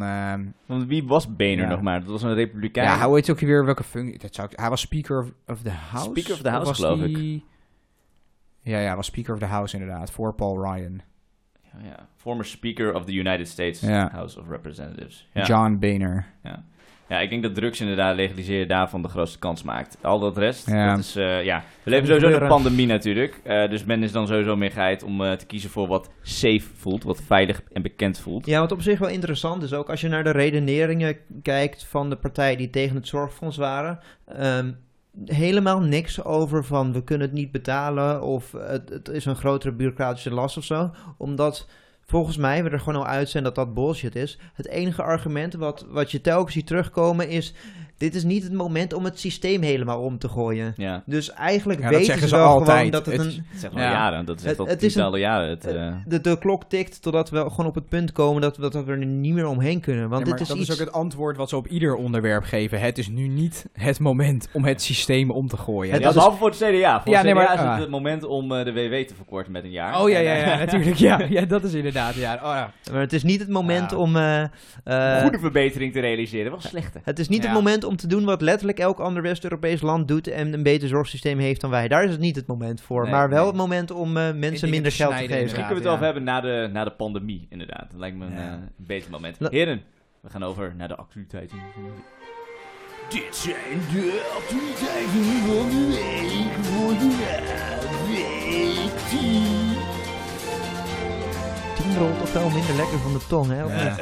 [0.65, 1.69] Want wie was Ja.
[1.69, 1.99] nog maar?
[1.99, 2.87] Dat was een republikein.
[2.87, 4.19] ja, hoe heet ook weer, welke functie?
[4.19, 6.09] Dat zou ik, hij was Speaker of, of the House?
[6.09, 7.17] Speaker of the House, geloof ik.
[8.61, 11.01] Ja, ja, hij was Speaker of the House inderdaad, voor Paul Ryan.
[11.61, 12.07] Ja, ja.
[12.15, 13.81] Former Speaker of the United States.
[13.81, 15.27] House of Representatives.
[15.33, 15.43] Ja.
[15.45, 16.25] John Boehner.
[16.43, 16.63] ja,
[17.07, 19.97] ik denk dat drugs inderdaad legaliseren daarvan de grootste kans maakt.
[20.01, 20.89] Al dat rest, Ja.
[20.89, 21.63] dat is, eh, ja.
[21.83, 23.39] We leven sowieso in een pandemie natuurlijk.
[23.43, 26.63] Eh, dus men is dan sowieso meer geheid om eh, te kiezen voor wat safe
[26.77, 28.45] voelt, wat veilig en bekend voelt.
[28.45, 32.09] Ja, wat op zich wel interessant is, ook als je naar de redeneringen kijkt van
[32.09, 33.99] de partijen die tegen het zorgfonds waren.
[34.25, 34.71] ehm,
[35.25, 39.71] helemaal niks over van we kunnen het niet betalen of het, het is een grotere
[39.73, 40.91] bureaucratische last of zo.
[41.17, 41.67] Omdat
[42.09, 44.37] volgens mij we er gewoon al uit zijn dat dat bullshit is.
[44.53, 47.53] Het enige argument wat, wat je telkens ziet terugkomen is,
[47.97, 50.73] dit is niet het moment om het systeem helemaal om te gooien.
[50.77, 52.77] Ja, Dus eigenlijk Ja, dat weten ze ze wel altijd.
[52.77, 53.45] gewoon dat het, Het- een...
[53.51, 53.91] dat zegt al Ja.
[53.91, 54.25] jaren.
[54.25, 55.49] Dat Het- al het is een- tientallen jaren.
[55.49, 58.69] Het, eh, De, de klok tikt totdat we gewoon op het punt komen dat, we-
[58.69, 60.09] dat we er niet meer omheen kunnen.
[60.09, 60.69] Want Ja, maar dit is dat iets...
[60.69, 62.79] is ook het antwoord wat ze op ieder onderwerp geven.
[62.79, 65.93] Het is nu niet het moment om het systeem om te gooien.
[65.93, 67.01] Het ja, is- voor het CDA.
[67.01, 67.79] Voor Ja, het nee, CDA maar- is het ah.
[67.79, 70.01] het moment om eh, de WW te verkorten met een jaar.
[70.01, 70.95] Oh ja, ja, eh, ja, natuurlijk.
[70.97, 72.15] Ja, ja, dat is inderdaad.
[72.15, 72.33] Ja.
[72.33, 72.71] Oh, ja.
[72.91, 73.97] Maar het is niet het moment Ja.
[73.97, 74.15] om...
[74.15, 74.41] eh,
[74.83, 76.51] eh, goede verbetering te realiseren.
[76.51, 76.99] Wel slechte.
[77.03, 77.45] het is niet Ja.
[77.49, 80.87] het moment om te doen wat letterlijk elk ander West-Europees land doet en een beter
[80.87, 81.87] zorgsysteem heeft dan wij.
[81.87, 83.01] Daar is het niet het moment voor.
[83.03, 83.47] Nee, maar wel nee.
[83.47, 85.41] het moment om eh, mensen minder te geld te geven.
[85.41, 87.87] Misschien kunnen we het wel even hebben na de, na de pandemie, inderdaad.
[87.91, 88.51] Dat lijkt me een Ja.
[88.51, 89.35] eh, beter moment.
[89.39, 89.81] La- Heren,
[90.21, 91.57] we gaan over naar de actualiteiten.
[93.09, 97.15] Dit zijn de actualiteiten van de week voor de
[98.07, 99.56] week 10.
[101.97, 103.61] Rolt toch wel minder lekker van de tong, hè?
[103.61, 103.95] Ja.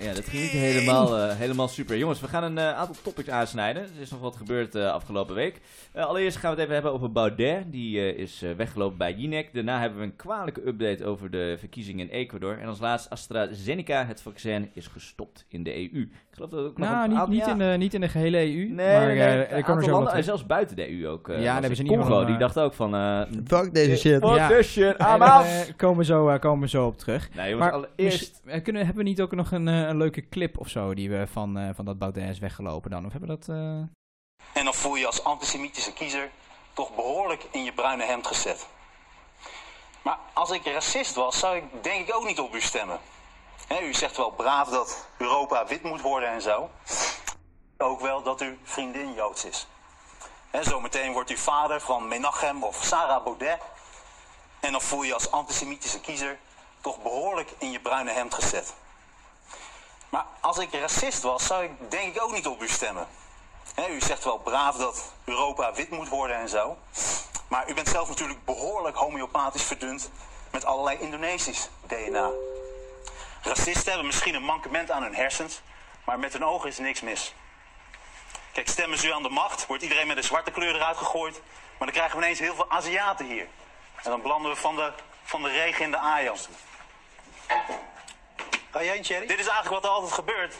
[0.00, 1.96] Ja, dat ging niet helemaal, eh, helemaal super.
[1.96, 3.82] Jongens, we gaan een eh, aantal topics aansnijden.
[3.82, 5.60] Er is nog wat gebeurd eh, afgelopen week.
[5.94, 7.72] Allereerst gaan we het even hebben over Baudet.
[7.72, 9.54] Die is weggelopen bij Jinek.
[9.54, 12.58] Daarna hebben we een kwalijke update over de verkiezingen in Ecuador.
[12.58, 16.08] En als laatst AstraZeneca, het vaccin, is gestopt in de EU.
[16.42, 17.50] Ik geloof dat ook nog Nou, een niet, aantal- niet, ja.
[17.50, 18.44] in de, niet in de gehele EU.
[18.68, 20.90] Nee, maar nee, eh, nee, er komen er zo landen, wat- en zelfs buiten de
[20.90, 21.28] EU ook.
[21.28, 22.94] eh, Ja, hebben ze niet Congo, van, eh, die dacht ook van...
[22.94, 24.24] eh Fuck deze shit.
[24.26, 24.48] Fuck Ja.
[24.48, 25.44] this shit, I'm Eh, out!
[25.44, 27.28] eh, komen, we zo, eh, komen zo op terug.
[27.34, 28.40] Nee, jongens, Maar allereerst...
[28.44, 30.94] mis- eh, kunnen, hebben we niet ook nog een, eh, een leuke clip of zo
[30.94, 33.06] die we van, eh, van dat Baudet is weggelopen dan?
[33.06, 33.48] Of hebben we dat...
[33.48, 33.56] eh,
[34.54, 36.28] En dan voel je als antisemitische kiezer
[36.72, 38.68] toch behoorlijk in je bruine hemd gezet.
[40.04, 42.98] Maar als ik racist was, zou ik denk ik ook niet op u stemmen.
[43.80, 46.70] U zegt wel braaf dat Europa wit moet worden en zo.
[47.78, 49.66] Ook wel dat uw vriendin Joods is.
[50.50, 53.58] Hè, zometeen wordt u vader van Menachem of Sarah Baudet.
[54.60, 56.38] En dan voel je als antisemitische kiezer
[56.80, 58.74] toch behoorlijk in je bruine hemd gezet.
[60.08, 63.06] Maar als ik racist was, zou ik denk ik ook niet op u stemmen.
[63.90, 66.76] U zegt wel braaf dat Europa wit moet worden en zo.
[67.48, 70.10] Maar u bent zelf natuurlijk behoorlijk homeopathisch verdund
[70.50, 72.30] met allerlei Indonesisch DNA.
[73.42, 75.60] Racisten hebben misschien een mankement aan hun hersens,
[76.04, 77.34] maar met hun ogen is niks mis.
[78.52, 81.40] Kijk, stemmen ze u aan de macht, wordt iedereen met een zwarte kleur eruit gegooid.
[81.78, 83.46] Maar dan krijgen we ineens heel veel Aziaten hier.
[84.02, 86.48] En dan belanden we van de, van de regen in de Ajas.
[88.70, 89.26] Ga jij een Thierry?
[89.26, 90.54] Dit is eigenlijk wat er altijd gebeurt.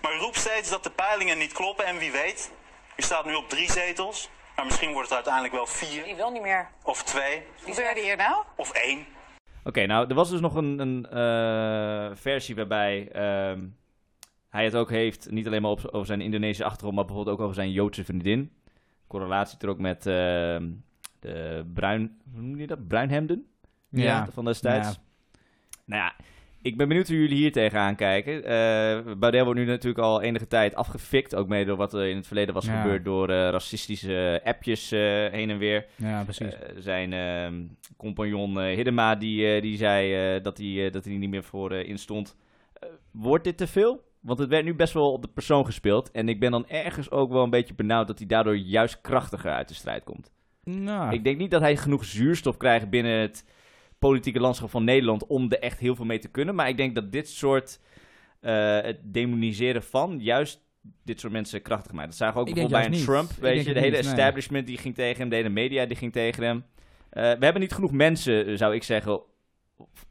[0.00, 2.50] Maar u roept steeds dat de peilingen niet kloppen en wie weet.
[2.96, 6.30] U staat nu op drie zetels, maar misschien wordt het uiteindelijk wel vier Die wil
[6.30, 6.70] niet meer.
[6.82, 8.44] of twee Wat gebeurde hier nou?
[8.56, 9.15] of één.
[9.66, 13.66] Oké, nou, er was dus nog een, een eh, versie waarbij ehm,
[14.48, 17.42] hij het ook heeft, niet alleen maar op, over zijn Indonesische achtergrond, maar bijvoorbeeld ook
[17.42, 18.52] over zijn Joodse vriendin.
[19.06, 20.70] Correlatie er ook met ehm,
[21.20, 22.88] de bruin, hoe noem je dat?
[22.88, 23.46] Bruinhemden
[23.90, 24.26] Ja.
[24.30, 24.88] van destijds.
[24.88, 24.94] Ja.
[25.84, 26.14] Nou ja,
[26.66, 28.42] ik ben benieuwd hoe jullie hier tegenaan kijken.
[29.18, 32.26] Baudet wordt nu natuurlijk al enige tijd afgefikt, ook mee door wat er in het
[32.26, 32.80] verleden was Ja.
[32.82, 35.00] gebeurd door eh, racistische appjes eh,
[35.30, 35.86] heen en weer.
[35.96, 36.54] Ja, precies.
[36.78, 37.62] Zijn ehm,
[37.96, 42.36] compagnon Hiddema die, die zei dat hij dat hij niet meer voor instond.
[43.10, 44.04] Wordt dit te veel?
[44.20, 46.10] Want het werd nu best wel op de persoon gespeeld.
[46.10, 49.52] En ik ben dan ergens ook wel een beetje benauwd dat hij daardoor juist krachtiger
[49.52, 50.30] uit de strijd komt.
[50.64, 53.44] nou, Ik denk niet dat hij genoeg zuurstof krijgt binnen het
[53.98, 56.54] politieke landschap van Nederland om er echt heel veel mee te kunnen.
[56.54, 57.80] Maar ik denk dat dit soort
[58.40, 60.64] eh, het demoniseren van juist
[61.04, 62.06] dit soort mensen krachtig maakt.
[62.08, 63.08] Dat zagen we ook Ik bijvoorbeeld bij een niet.
[63.08, 63.30] Trump.
[63.40, 64.12] Weet je, de hele niet, nee.
[64.14, 66.64] establishment die ging tegen hem, de hele media die ging tegen hem.
[67.10, 69.20] Eh, we hebben niet genoeg mensen, zou ik zeggen,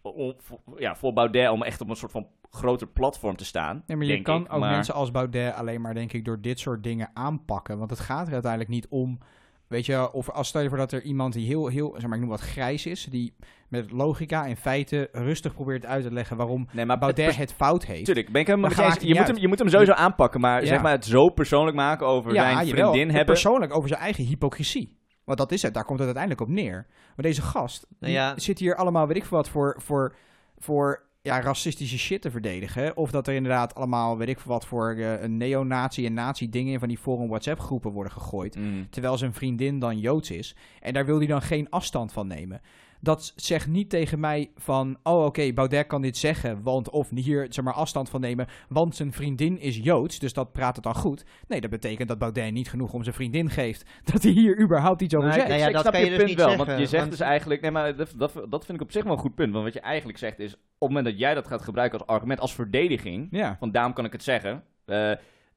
[0.01, 0.33] om,
[0.77, 3.83] ja, voor Baudet om echt op een soort van groter platform te staan.
[3.87, 4.53] Nee, maar je kan ik.
[4.53, 7.77] ook Maar- mensen als Baudet alleen maar, denk ik, door dit soort dingen aanpakken.
[7.77, 9.19] Want het gaat er uiteindelijk niet om.
[9.67, 12.13] Weet je, of als stel je voor dat er iemand die heel, heel, zeg maar,
[12.13, 13.33] ik noem wat grijs is, die
[13.69, 17.53] met logica en feiten rustig probeert uit te leggen waarom Nee, maar Baudet het het
[17.53, 18.05] fout heeft.
[18.05, 19.07] Tuurlijk, ben ik helemaal Dan met je eens.
[19.13, 20.67] je, moet hem, je moet hem sowieso aanpakken, maar Ja.
[20.67, 23.33] zeg maar het zo persoonlijk maken over zijn jawel, vriendin het hebben.
[23.33, 24.97] persoonlijk over zijn eigen hypocrisie.
[25.23, 26.85] Want dat is het, daar komt het uiteindelijk op neer.
[27.15, 28.33] Maar deze gast Nou ja.
[28.39, 30.15] zit hier allemaal, weet ik veel wat, voor, voor,
[30.57, 32.97] voor ja, racistische shit te verdedigen.
[32.97, 36.79] Of dat er inderdaad allemaal, weet ik wat, voor een neonazi en nazi dingen in
[36.79, 38.55] van die forum WhatsApp groepen worden gegooid.
[38.55, 38.89] Mm.
[38.89, 40.55] Terwijl zijn vriendin dan Joods is.
[40.81, 42.61] En daar wil hij dan geen afstand van nemen.
[43.05, 47.45] Dat zegt niet tegen mij van, oh oké, Baudet kan dit zeggen, want of hier
[47.49, 50.95] zeg maar afstand van nemen, want zijn vriendin is Joods, dus dat praat het dan
[50.95, 51.25] goed.
[51.47, 55.01] Nee, dat betekent dat Baudet niet genoeg om zijn vriendin geeft, dat hij hier überhaupt
[55.01, 55.49] iets over Nou, zegt.
[55.51, 56.85] nou ja, ik dat snap kan je je dus punt niet wel, zeggen, want je
[56.87, 59.19] zegt want- dus eigenlijk, nee, maar dat, dat, dat vind ik op zich wel een
[59.19, 61.61] goed punt, want wat je eigenlijk zegt is, op het moment dat jij dat gaat
[61.61, 63.55] gebruiken als argument, als verdediging, Ja.
[63.59, 65.11] van daarom kan ik het zeggen, eh,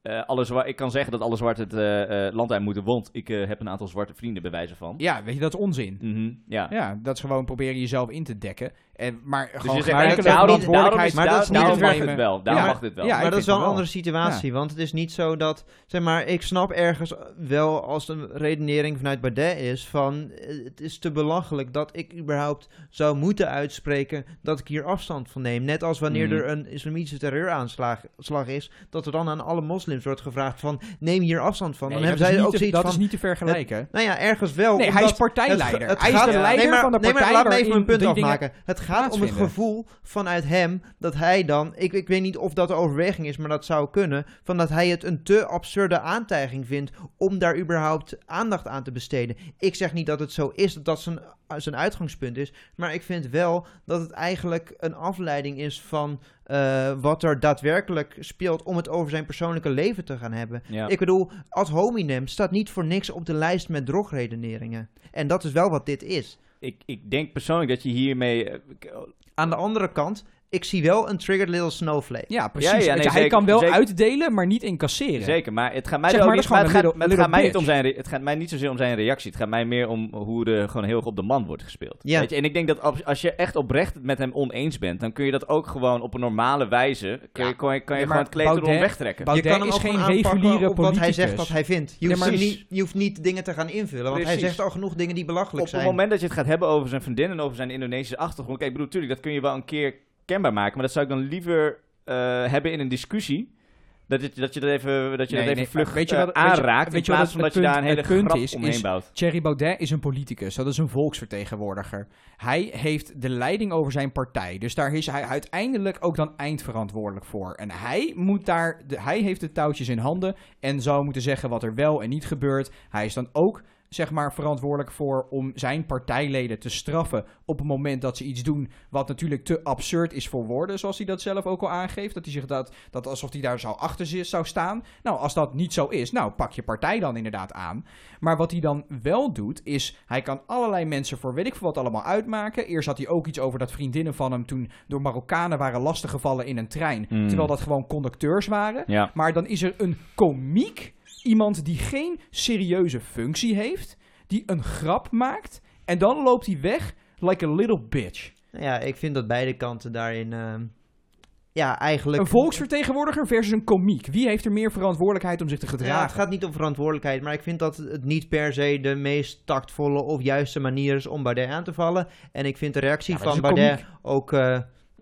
[0.09, 3.09] eh, alle ik kan zeggen dat alle zwarte het eh, eh, land uit moeten, want
[3.13, 4.95] ik heb een aantal zwarte vrienden bij wijze van.
[4.99, 5.99] ja, weet je, dat is onzin.
[6.01, 6.67] Mhm, ja.
[6.71, 8.73] Ja, dat is gewoon proberen jezelf in te dekken.
[8.99, 11.99] En, maar Dus gewoon je zegt eigenlijk, verantwoordelijkheid maar dat is daarom, niet daarom het
[11.99, 13.07] mag het wel, daarom Ja, mag dit wel.
[13.07, 16.01] ja, maar dat is wel een andere situatie, want het is niet zo dat, zeg
[16.03, 20.99] maar, ik snap ergens wel als een redenering vanuit Baudet is van, eh, het is
[20.99, 25.65] te belachelijk dat ik überhaupt zou moeten uitspreken dat ik hier afstand van neem.
[25.65, 26.35] Net als wanneer Mhm.
[26.37, 30.81] er een islamitische terreuraanslag slag is, dat er dan aan alle moslims wordt gevraagd van,
[30.99, 31.89] neem hier afstand van.
[31.89, 33.19] Nee, dan dat hebben is zij niet ook te- zoiets dat van, is niet te
[33.19, 33.89] vergelijken.
[33.93, 34.77] nou ja, ergens wel.
[34.77, 35.81] Nee, hij is partijleider.
[35.81, 37.53] het- het hij is gaat- de leider nee, maar, van de nee, partij maar laat
[37.53, 38.53] me even een punt afmaken.
[38.65, 42.53] Het gaat om het gevoel vanuit hem dat hij dan, ik, ik weet niet of
[42.53, 46.01] dat de overweging is, maar dat zou kunnen, van dat hij het een te absurde
[46.01, 49.37] aantijging vindt om daar überhaupt aandacht aan te besteden.
[49.59, 51.21] Ik zeg niet dat het zo is, dat dat zijn,
[51.57, 56.93] zijn uitgangspunt is, maar ik vind wel dat het eigenlijk een afleiding is van eh,
[57.01, 60.63] wat er daadwerkelijk speelt om het over zijn persoonlijke leven te gaan hebben.
[60.67, 60.89] Ja.
[60.89, 64.89] Ik bedoel, ad hominem staat niet voor niks op de lijst met drogredeneringen.
[65.11, 66.39] En dat is wel wat dit is.
[66.59, 68.51] Ik, ik denk persoonlijk dat je hiermee...
[68.51, 68.59] eh,
[69.35, 72.25] Aan de andere kant, ik zie wel een triggered little snowflake.
[72.29, 72.71] Ja, precies.
[72.71, 73.75] Ja, ja, Weet nee, je, hij zeker, kan wel zeker.
[73.75, 75.23] uitdelen, maar niet incasseren.
[75.25, 77.43] Zeker, maar het gaat mij Zeg maar, niet, maar het gaat, een het gaat mij
[77.43, 79.31] niet om zijn, het gaat mij niet zozeer om zijn reactie.
[79.31, 81.97] Het gaat mij meer om hoe er gewoon heel erg op de man wordt gespeeld.
[82.03, 82.21] Ja.
[82.21, 82.37] Weet je?
[82.37, 85.13] En ik denk dat als, als je echt oprecht het met hem oneens bent, dan
[85.13, 87.57] kun je dat ook gewoon op een normale wijze, kun je, Ja.
[87.57, 89.25] kan je, kan je Ja, gewoon het kleed erom Baudet- wegtrekken.
[89.25, 91.97] Baudet je kan hem is ook geen reguliere op wat hij zegt dat hij vindt.
[91.99, 94.95] Je hoeft, niet, je hoeft niet dingen te gaan invullen, want hij zegt al genoeg
[94.95, 95.83] dingen die belachelijk op zijn.
[95.83, 98.59] het moment dat je het gaat hebben over zijn vriendin en over zijn Indonesische achtergrond,
[98.59, 99.95] kijk, ik bedoel, natuurlijk, dat kun je wel een keer
[100.29, 102.15] kenbaar maken, maar dat zou ik dan liever eh,
[102.47, 103.57] hebben in een discussie
[104.07, 106.17] Dat, je- dat je dat even, dat je Nee, dat even nee, vlug weet je
[106.17, 106.93] eh, wat- weet je- aanraakt.
[106.93, 108.81] weet in je wat plaats van dat je daar een hele punt- is- omheen is-
[108.81, 109.11] bouwt.
[109.13, 112.07] Thierry Baudet is een politicus, dat is een volksvertegenwoordiger.
[112.37, 117.27] Hij heeft de leiding over zijn partij, dus daar is hij uiteindelijk ook dan eindverantwoordelijk
[117.27, 117.53] voor.
[117.53, 121.49] En hij, moet daar, de, hij heeft de touwtjes in handen en zou moeten zeggen
[121.49, 122.71] wat er wel en niet gebeurt.
[122.91, 127.67] Hij is dan ook zeg maar verantwoordelijk voor om zijn partijleden te straffen op het
[127.67, 131.21] moment dat ze iets doen wat natuurlijk te absurd is voor woorden, zoals hij dat
[131.21, 132.15] zelf ook al aangeeft.
[132.15, 134.85] Dat hij zich dat, dat alsof hij daar zou achter zou staan.
[135.03, 137.87] Nou, als dat niet zo is, nou pak je partij dan inderdaad aan.
[138.21, 141.67] Maar wat hij dan wel doet, is hij kan allerlei mensen voor weet ik veel
[141.67, 142.67] wat allemaal uitmaken.
[142.67, 146.47] Eerst had hij ook iets over dat vriendinnen van hem toen door Marokkanen waren lastiggevallen
[146.47, 147.07] in een trein.
[147.09, 147.27] Hmm.
[147.27, 148.85] Terwijl dat gewoon conducteurs waren.
[148.87, 149.11] Ja.
[149.15, 155.11] Maar dan is er een komiek, iemand die geen serieuze functie heeft, die een grap
[155.11, 155.61] maakt.
[155.85, 158.33] En dan loopt hij weg like a little bitch.
[158.53, 160.33] Nou Ja, ik vind dat beide kanten daarin...
[160.33, 160.65] ehm,
[161.53, 162.23] ja, eigenlijk...
[162.23, 164.07] Een volksvertegenwoordiger versus een komiek.
[164.07, 166.03] Wie heeft er meer verantwoordelijkheid om zich te Ja, gedragen?
[166.03, 169.47] het gaat niet om verantwoordelijkheid, maar ik vind dat het niet per se de meest
[169.47, 172.07] tactvolle of juiste manier is om Baudet aan te vallen.
[172.33, 174.59] En ik vind de reactie Ja, van Baudet ook eh,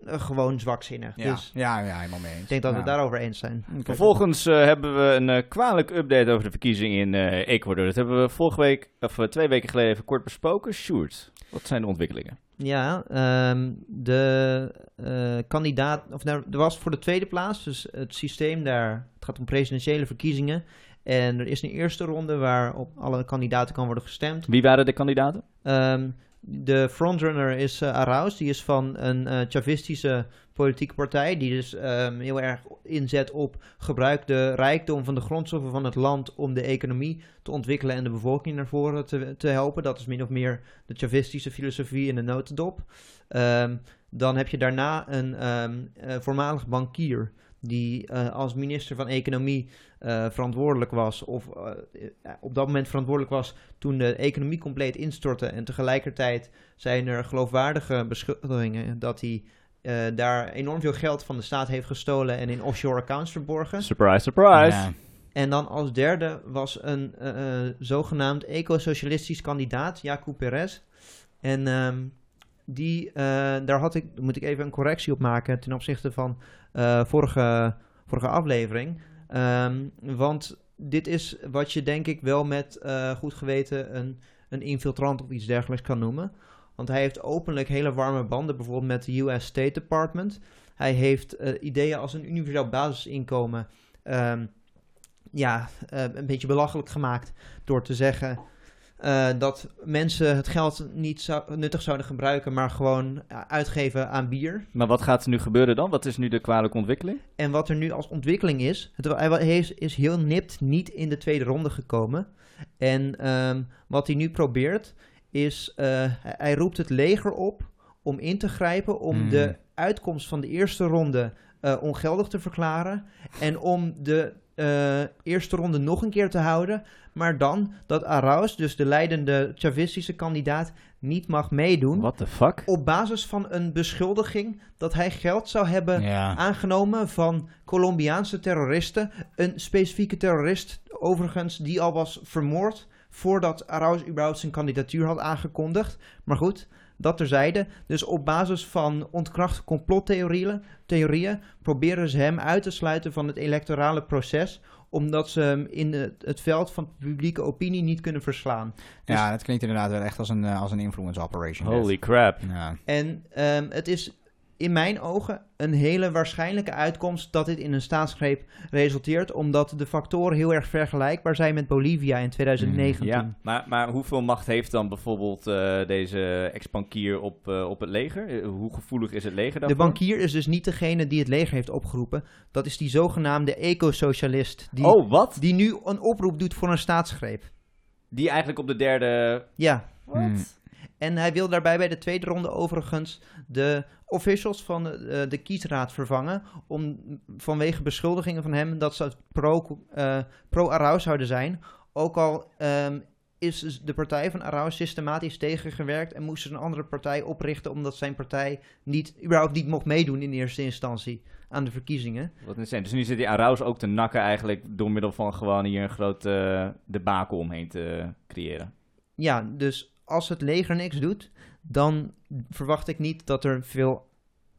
[0.09, 1.13] gewoon zwakzinnig.
[1.15, 2.41] Ja, Dus ja, ja, helemaal mee eens.
[2.41, 3.65] ik denk dat we het daarover eens zijn.
[3.83, 7.85] Vervolgens eh, hebben we een eh, kwalijke update over de verkiezingen in eh, Ecuador.
[7.85, 10.73] Dat hebben we vorige week, of eh, twee weken geleden even kort besproken.
[10.73, 12.37] Sjoerd, wat zijn de ontwikkelingen?
[12.55, 18.15] Ja, ehm, de eh, kandidaat, of nou, er was voor de tweede plaats, dus het
[18.15, 20.63] systeem daar, het gaat om presidentiële verkiezingen.
[21.03, 24.45] En er is een eerste ronde waar op alle kandidaten kan worden gestemd.
[24.45, 25.43] Wie waren de kandidaten?
[25.63, 31.49] Ehm, de frontrunner is uh, Arauz, die is van een uh, Chavistische politieke partij, die
[31.49, 36.35] dus um, heel erg inzet op gebruik de rijkdom van de grondstoffen van het land
[36.35, 39.83] om de economie te ontwikkelen en de bevolking naar voren te, te helpen.
[39.83, 42.83] Dat is min of meer de Chavistische filosofie in de notendop.
[43.29, 47.31] Um, dan heb je daarna een um, uh, voormalig bankier
[47.67, 51.71] die uh, als minister van Economie uh, verantwoordelijk was, of uh,
[52.41, 55.45] op dat moment verantwoordelijk was toen de economie compleet instortte.
[55.45, 59.43] En tegelijkertijd zijn er geloofwaardige beschuldigingen dat hij
[59.81, 63.83] uh, daar enorm veel geld van de staat heeft gestolen en in offshore accounts verborgen.
[63.83, 64.77] Surprise, surprise.
[64.77, 64.93] Ja.
[65.33, 67.15] En dan als derde was een
[67.79, 70.81] zogenaamd eco-socialistisch kandidaat, Jacob Perez.
[71.39, 72.13] En um,
[72.69, 76.37] die, daar had ik, moet ik even een correctie op maken ten opzichte van
[76.73, 77.75] uh, vorige,
[78.05, 79.01] vorige aflevering.
[79.35, 84.61] Um, want dit is wat je denk ik wel met uh, goed geweten een, een
[84.61, 86.31] infiltrant of iets dergelijks kan noemen.
[86.75, 90.39] Want hij heeft openlijk hele warme banden, bijvoorbeeld met de US State Department.
[90.75, 93.67] Hij heeft ideeën als een universeel basisinkomen
[94.03, 94.49] um,
[95.31, 98.39] ja, een beetje belachelijk gemaakt door te zeggen...
[99.05, 104.65] Uh, dat mensen het geld niet nuttig zouden gebruiken, maar gewoon uitgeven aan bier.
[104.71, 105.89] Maar wat gaat er nu gebeuren dan?
[105.89, 107.19] Wat is nu de kwalijke ontwikkeling?
[107.35, 111.09] En wat er nu als ontwikkeling is, het, hij is, is heel nipt niet in
[111.09, 112.27] de tweede ronde gekomen.
[112.77, 114.93] En um, wat hij nu probeert,
[115.29, 115.85] is uh,
[116.21, 117.69] hij roept het leger op
[118.01, 119.29] om in te grijpen, om mm.
[119.29, 121.33] de uitkomst van de eerste ronde
[121.79, 123.05] ongeldig te verklaren.
[123.39, 126.83] En om de uh, eerste ronde nog een keer te houden.
[127.13, 131.99] Maar dan dat Arauz, dus de leidende Chavistische kandidaat, niet mag meedoen.
[131.99, 132.63] What the fuck?
[132.65, 136.35] Op basis van een beschuldiging dat hij geld zou hebben Ja.
[136.35, 139.11] aangenomen van Colombiaanse terroristen.
[139.35, 145.97] Een specifieke terrorist, overigens, die al was vermoord voordat Arauz überhaupt zijn kandidatuur had aangekondigd.
[146.23, 147.67] Maar goed, dat terzijde.
[147.85, 153.37] Dus op basis van ontkrachte complottheorieën theorieën, proberen ze hem uit te sluiten van het
[153.37, 158.73] electorale proces omdat ze hem in het, het veld van publieke opinie niet kunnen verslaan.
[159.05, 161.67] Dus, Ja, dat klinkt inderdaad wel echt als een, uh, als een influence operation.
[161.67, 162.39] Holy crap.
[162.47, 162.77] Ja.
[162.85, 163.07] En
[163.37, 164.17] um, het is
[164.57, 169.85] in mijn ogen een hele waarschijnlijke uitkomst dat dit in een staatsgreep resulteert, omdat de
[169.85, 173.05] factoren heel erg vergelijkbaar zijn met Bolivia in 2019.
[173.07, 177.89] Ja, maar, maar hoeveel macht heeft dan bijvoorbeeld uh, deze ex-bankier op, uh, op het
[177.89, 178.29] leger?
[178.29, 179.77] Uh, hoe gevoelig is het leger daarvoor?
[179.77, 182.23] De bankier is dus niet degene die het leger heeft opgeroepen.
[182.51, 184.69] Dat is die zogenaamde eco-socialist.
[184.71, 185.37] Die, oh, wat?
[185.39, 187.43] Die nu een oproep doet voor een staatsgreep.
[188.09, 189.43] Die eigenlijk op de derde...
[189.55, 189.89] Ja.
[190.05, 190.15] Wat?
[190.15, 190.43] Hmm.
[190.97, 195.37] En hij wil daarbij bij de tweede ronde overigens de officials van de, uh, de
[195.37, 196.43] kiesraad vervangen.
[196.67, 196.99] Om,
[197.37, 201.61] vanwege beschuldigingen van hem dat ze pro, uh, pro-Arauz zouden zijn.
[201.93, 203.03] Ook al um,
[203.39, 207.95] is de partij van Arauz systematisch tegengewerkt en moest ze een andere partij oprichten omdat
[207.95, 212.31] zijn partij niet, überhaupt niet mocht meedoen in eerste instantie aan de verkiezingen.
[212.45, 212.81] Wat insane.
[212.81, 215.89] Dus nu zit die Arauz ook te nakken eigenlijk door middel van gewoon hier een
[215.89, 218.73] groot uh, debakel omheen te creëren.
[219.15, 222.11] Ja, dus als het leger niks doet, dan
[222.49, 224.07] verwacht ik niet dat er veel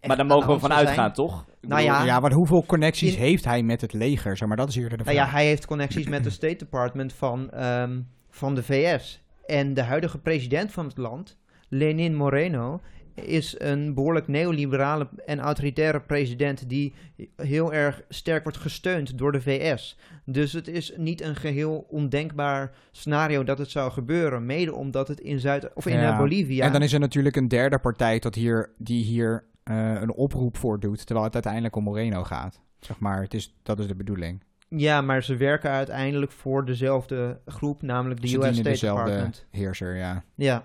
[0.07, 1.41] Maar daar mogen we van uitgaan, toch?
[1.41, 4.37] Ik Nou bedoel, ja, Ja, maar hoeveel connecties In- heeft hij met het leger?
[4.37, 5.15] Zeg maar, dat is eerder de vraag.
[5.17, 9.23] Nou ja, hij heeft connecties met de State Department van, ehm, van de VS.
[9.47, 12.81] En de huidige president van het land, Lenin Moreno,
[13.27, 16.95] is een behoorlijk neoliberale en autoritaire president die
[17.37, 19.99] heel erg sterk wordt gesteund door de VS.
[20.25, 25.21] Dus het is niet een geheel ondenkbaar scenario dat het zou gebeuren, mede omdat het
[25.21, 26.11] in Zuid of in Ja.
[26.13, 26.65] eh, Bolivia.
[26.65, 30.57] En dan is er natuurlijk een derde partij tot hier, die hier eh, een oproep
[30.57, 32.61] voor doet, terwijl het uiteindelijk om Moreno gaat.
[32.81, 34.43] Zeg maar, het is, dat is de bedoeling.
[34.69, 39.47] Ja, maar ze werken uiteindelijk voor dezelfde groep, namelijk de Ze US State dezelfde Department.
[39.51, 40.23] heerser, ja.
[40.35, 40.65] Ja.